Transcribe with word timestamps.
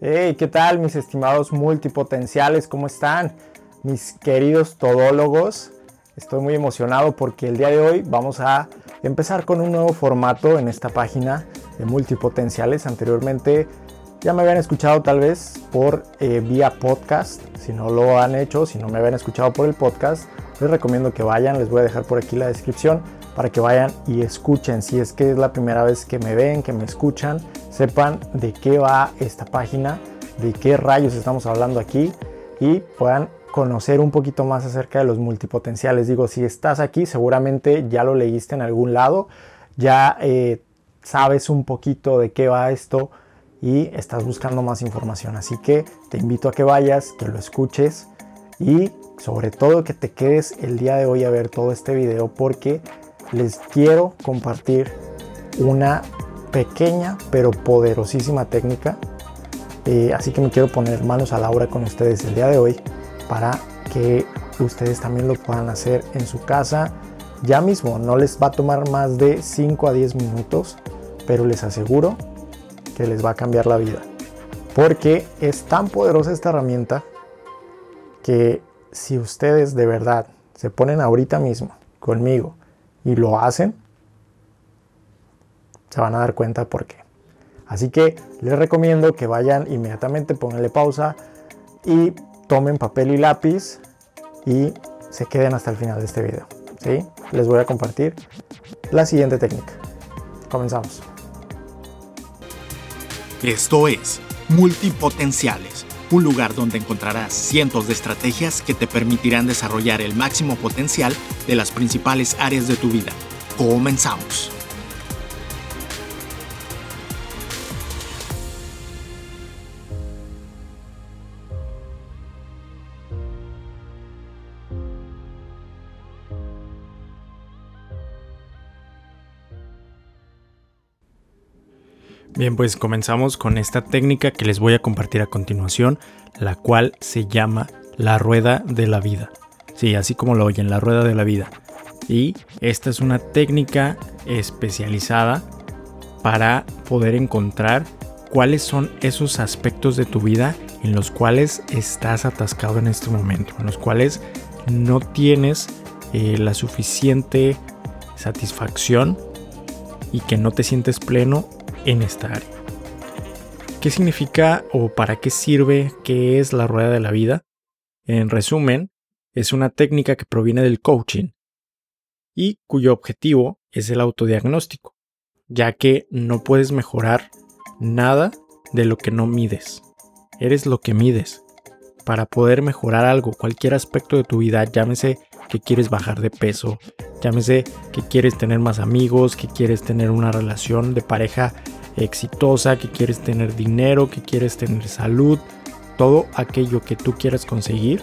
Hey, 0.00 0.36
¿qué 0.36 0.46
tal 0.46 0.78
mis 0.78 0.94
estimados 0.94 1.50
multipotenciales? 1.50 2.68
¿Cómo 2.68 2.86
están? 2.86 3.32
Mis 3.82 4.12
queridos 4.12 4.76
todólogos. 4.76 5.72
Estoy 6.14 6.40
muy 6.40 6.54
emocionado 6.54 7.16
porque 7.16 7.48
el 7.48 7.56
día 7.56 7.70
de 7.70 7.80
hoy 7.80 8.02
vamos 8.06 8.38
a 8.38 8.68
empezar 9.02 9.44
con 9.44 9.60
un 9.60 9.72
nuevo 9.72 9.92
formato 9.92 10.56
en 10.60 10.68
esta 10.68 10.88
página 10.88 11.48
de 11.80 11.84
multipotenciales. 11.84 12.86
Anteriormente 12.86 13.66
ya 14.20 14.32
me 14.32 14.42
habían 14.42 14.58
escuchado 14.58 15.02
tal 15.02 15.18
vez 15.18 15.54
por 15.72 16.04
eh, 16.20 16.38
vía 16.38 16.78
podcast. 16.78 17.42
Si 17.58 17.72
no 17.72 17.90
lo 17.90 18.20
han 18.20 18.36
hecho, 18.36 18.66
si 18.66 18.78
no 18.78 18.88
me 18.88 18.98
habían 18.98 19.14
escuchado 19.14 19.52
por 19.52 19.66
el 19.66 19.74
podcast, 19.74 20.28
les 20.60 20.70
recomiendo 20.70 21.12
que 21.12 21.24
vayan. 21.24 21.58
Les 21.58 21.70
voy 21.70 21.80
a 21.80 21.82
dejar 21.82 22.04
por 22.04 22.18
aquí 22.18 22.36
la 22.36 22.46
descripción 22.46 23.02
para 23.34 23.50
que 23.50 23.60
vayan 23.60 23.90
y 24.06 24.22
escuchen. 24.22 24.82
Si 24.82 24.98
es 24.98 25.12
que 25.12 25.30
es 25.30 25.38
la 25.38 25.52
primera 25.52 25.84
vez 25.84 26.04
que 26.04 26.18
me 26.18 26.34
ven, 26.34 26.62
que 26.62 26.72
me 26.72 26.84
escuchan, 26.84 27.38
sepan 27.70 28.20
de 28.32 28.52
qué 28.52 28.78
va 28.78 29.12
esta 29.20 29.44
página, 29.44 29.98
de 30.38 30.52
qué 30.52 30.76
rayos 30.76 31.14
estamos 31.14 31.46
hablando 31.46 31.80
aquí 31.80 32.12
y 32.60 32.80
puedan 32.80 33.28
conocer 33.52 34.00
un 34.00 34.10
poquito 34.10 34.44
más 34.44 34.64
acerca 34.64 35.00
de 35.00 35.04
los 35.04 35.18
multipotenciales. 35.18 36.06
Digo, 36.06 36.28
si 36.28 36.44
estás 36.44 36.80
aquí, 36.80 37.06
seguramente 37.06 37.86
ya 37.88 38.04
lo 38.04 38.14
leíste 38.14 38.54
en 38.54 38.62
algún 38.62 38.92
lado, 38.92 39.28
ya 39.76 40.16
eh, 40.20 40.62
sabes 41.02 41.50
un 41.50 41.64
poquito 41.64 42.18
de 42.18 42.32
qué 42.32 42.48
va 42.48 42.70
esto 42.70 43.10
y 43.60 43.90
estás 43.94 44.24
buscando 44.24 44.62
más 44.62 44.82
información. 44.82 45.36
Así 45.36 45.56
que 45.58 45.84
te 46.10 46.18
invito 46.18 46.48
a 46.48 46.52
que 46.52 46.62
vayas, 46.62 47.12
que 47.18 47.26
lo 47.26 47.38
escuches 47.38 48.08
y 48.58 48.92
sobre 49.18 49.50
todo 49.50 49.84
que 49.84 49.94
te 49.94 50.10
quedes 50.10 50.52
el 50.60 50.78
día 50.78 50.96
de 50.96 51.06
hoy 51.06 51.24
a 51.24 51.30
ver 51.30 51.48
todo 51.48 51.72
este 51.72 51.94
video 51.94 52.28
porque 52.28 52.80
les 53.32 53.56
quiero 53.56 54.14
compartir 54.24 54.92
una 55.58 56.02
pequeña 56.52 57.18
pero 57.30 57.50
poderosísima 57.50 58.46
técnica. 58.46 58.96
Eh, 59.84 60.12
así 60.14 60.32
que 60.32 60.40
me 60.40 60.50
quiero 60.50 60.68
poner 60.68 61.04
manos 61.04 61.32
a 61.32 61.38
la 61.38 61.50
obra 61.50 61.66
con 61.66 61.82
ustedes 61.82 62.24
el 62.24 62.34
día 62.34 62.48
de 62.48 62.58
hoy 62.58 62.80
para 63.28 63.58
que 63.92 64.26
ustedes 64.60 65.00
también 65.00 65.28
lo 65.28 65.34
puedan 65.34 65.68
hacer 65.68 66.04
en 66.14 66.26
su 66.26 66.42
casa 66.44 66.92
ya 67.42 67.60
mismo. 67.60 67.98
No 67.98 68.16
les 68.16 68.38
va 68.42 68.48
a 68.48 68.50
tomar 68.50 68.88
más 68.90 69.16
de 69.18 69.42
5 69.42 69.88
a 69.88 69.92
10 69.92 70.14
minutos, 70.16 70.76
pero 71.26 71.44
les 71.44 71.64
aseguro 71.64 72.16
que 72.96 73.06
les 73.06 73.24
va 73.24 73.30
a 73.30 73.34
cambiar 73.34 73.66
la 73.66 73.76
vida. 73.76 74.00
Porque 74.74 75.26
es 75.40 75.62
tan 75.62 75.88
poderosa 75.88 76.32
esta 76.32 76.50
herramienta 76.50 77.04
que 78.22 78.62
si 78.92 79.18
ustedes 79.18 79.74
de 79.74 79.86
verdad 79.86 80.26
se 80.54 80.70
ponen 80.70 81.00
ahorita 81.00 81.38
mismo 81.38 81.70
conmigo 82.00 82.57
y 83.08 83.16
lo 83.16 83.40
hacen, 83.40 83.74
se 85.88 86.00
van 86.00 86.14
a 86.14 86.18
dar 86.18 86.34
cuenta 86.34 86.66
por 86.66 86.84
qué. 86.84 86.96
Así 87.66 87.88
que 87.88 88.16
les 88.42 88.58
recomiendo 88.58 89.14
que 89.14 89.26
vayan 89.26 89.70
inmediatamente, 89.72 90.34
pónganle 90.34 90.68
pausa 90.68 91.16
y 91.86 92.12
tomen 92.48 92.76
papel 92.76 93.12
y 93.12 93.16
lápiz 93.16 93.80
y 94.44 94.74
se 95.08 95.24
queden 95.24 95.54
hasta 95.54 95.70
el 95.70 95.78
final 95.78 95.98
de 96.00 96.04
este 96.04 96.22
video. 96.22 96.46
¿sí? 96.82 97.06
Les 97.32 97.46
voy 97.46 97.60
a 97.60 97.64
compartir 97.64 98.14
la 98.90 99.06
siguiente 99.06 99.38
técnica. 99.38 99.72
Comenzamos. 100.50 101.02
Esto 103.42 103.88
es 103.88 104.20
Multipotenciales, 104.50 105.77
un 106.10 106.24
lugar 106.24 106.54
donde 106.54 106.78
encontrarás 106.78 107.32
cientos 107.32 107.86
de 107.86 107.92
estrategias 107.92 108.62
que 108.62 108.74
te 108.74 108.86
permitirán 108.86 109.46
desarrollar 109.46 110.00
el 110.00 110.14
máximo 110.14 110.56
potencial 110.56 111.14
de 111.46 111.54
las 111.54 111.70
principales 111.70 112.36
áreas 112.38 112.68
de 112.68 112.76
tu 112.76 112.88
vida. 112.88 113.12
Comenzamos. 113.56 114.57
Bien, 132.34 132.56
pues 132.56 132.76
comenzamos 132.76 133.36
con 133.36 133.58
esta 133.58 133.84
técnica 133.84 134.30
que 134.30 134.44
les 134.44 134.60
voy 134.60 134.74
a 134.74 134.78
compartir 134.78 135.22
a 135.22 135.26
continuación, 135.26 135.98
la 136.38 136.54
cual 136.54 136.92
se 137.00 137.26
llama 137.26 137.66
la 137.96 138.18
rueda 138.18 138.62
de 138.64 138.86
la 138.86 139.00
vida. 139.00 139.30
Sí, 139.74 139.94
así 139.94 140.14
como 140.14 140.34
lo 140.34 140.44
oyen, 140.44 140.70
la 140.70 140.78
rueda 140.78 141.02
de 141.04 141.14
la 141.14 141.24
vida. 141.24 141.50
Y 142.08 142.34
esta 142.60 142.90
es 142.90 143.00
una 143.00 143.18
técnica 143.18 143.96
especializada 144.26 145.42
para 146.22 146.64
poder 146.88 147.14
encontrar 147.14 147.84
cuáles 148.30 148.62
son 148.62 148.90
esos 149.00 149.40
aspectos 149.40 149.96
de 149.96 150.04
tu 150.04 150.20
vida 150.20 150.54
en 150.82 150.94
los 150.94 151.10
cuales 151.10 151.62
estás 151.70 152.24
atascado 152.24 152.78
en 152.78 152.86
este 152.86 153.10
momento, 153.10 153.54
en 153.58 153.66
los 153.66 153.78
cuales 153.78 154.20
no 154.70 155.00
tienes 155.00 155.68
eh, 156.12 156.36
la 156.38 156.54
suficiente 156.54 157.56
satisfacción 158.16 159.18
y 160.12 160.20
que 160.20 160.36
no 160.36 160.50
te 160.50 160.62
sientes 160.62 161.00
pleno 161.00 161.48
en 161.84 162.02
esta 162.02 162.28
área. 162.28 162.48
¿Qué 163.80 163.90
significa 163.90 164.64
o 164.72 164.94
para 164.94 165.16
qué 165.20 165.30
sirve 165.30 165.92
qué 166.02 166.40
es 166.40 166.52
la 166.52 166.66
rueda 166.66 166.90
de 166.90 167.00
la 167.00 167.10
vida? 167.10 167.44
En 168.04 168.30
resumen, 168.30 168.90
es 169.32 169.52
una 169.52 169.70
técnica 169.70 170.16
que 170.16 170.24
proviene 170.24 170.62
del 170.62 170.80
coaching 170.80 171.30
y 172.34 172.58
cuyo 172.66 172.92
objetivo 172.92 173.60
es 173.70 173.90
el 173.90 174.00
autodiagnóstico, 174.00 174.96
ya 175.46 175.72
que 175.72 176.06
no 176.10 176.42
puedes 176.42 176.72
mejorar 176.72 177.30
nada 177.78 178.32
de 178.72 178.84
lo 178.84 178.96
que 178.96 179.10
no 179.10 179.26
mides. 179.26 179.82
Eres 180.40 180.66
lo 180.66 180.80
que 180.80 180.94
mides. 180.94 181.44
Para 182.04 182.26
poder 182.26 182.62
mejorar 182.62 183.04
algo, 183.04 183.32
cualquier 183.32 183.74
aspecto 183.74 184.16
de 184.16 184.24
tu 184.24 184.38
vida, 184.38 184.64
llámese 184.64 185.18
que 185.48 185.60
quieres 185.60 185.90
bajar 185.90 186.20
de 186.20 186.30
peso, 186.30 186.78
llámese 187.22 187.64
que 187.92 188.02
quieres 188.02 188.36
tener 188.38 188.58
más 188.58 188.78
amigos, 188.78 189.36
que 189.36 189.48
quieres 189.48 189.82
tener 189.82 190.10
una 190.10 190.30
relación 190.30 190.94
de 190.94 191.02
pareja 191.02 191.54
exitosa, 191.96 192.78
que 192.78 192.88
quieres 192.88 193.20
tener 193.20 193.56
dinero, 193.56 194.10
que 194.10 194.22
quieres 194.22 194.56
tener 194.56 194.86
salud, 194.88 195.38
todo 195.96 196.26
aquello 196.34 196.80
que 196.80 196.96
tú 196.96 197.14
quieras 197.14 197.44
conseguir, 197.44 198.02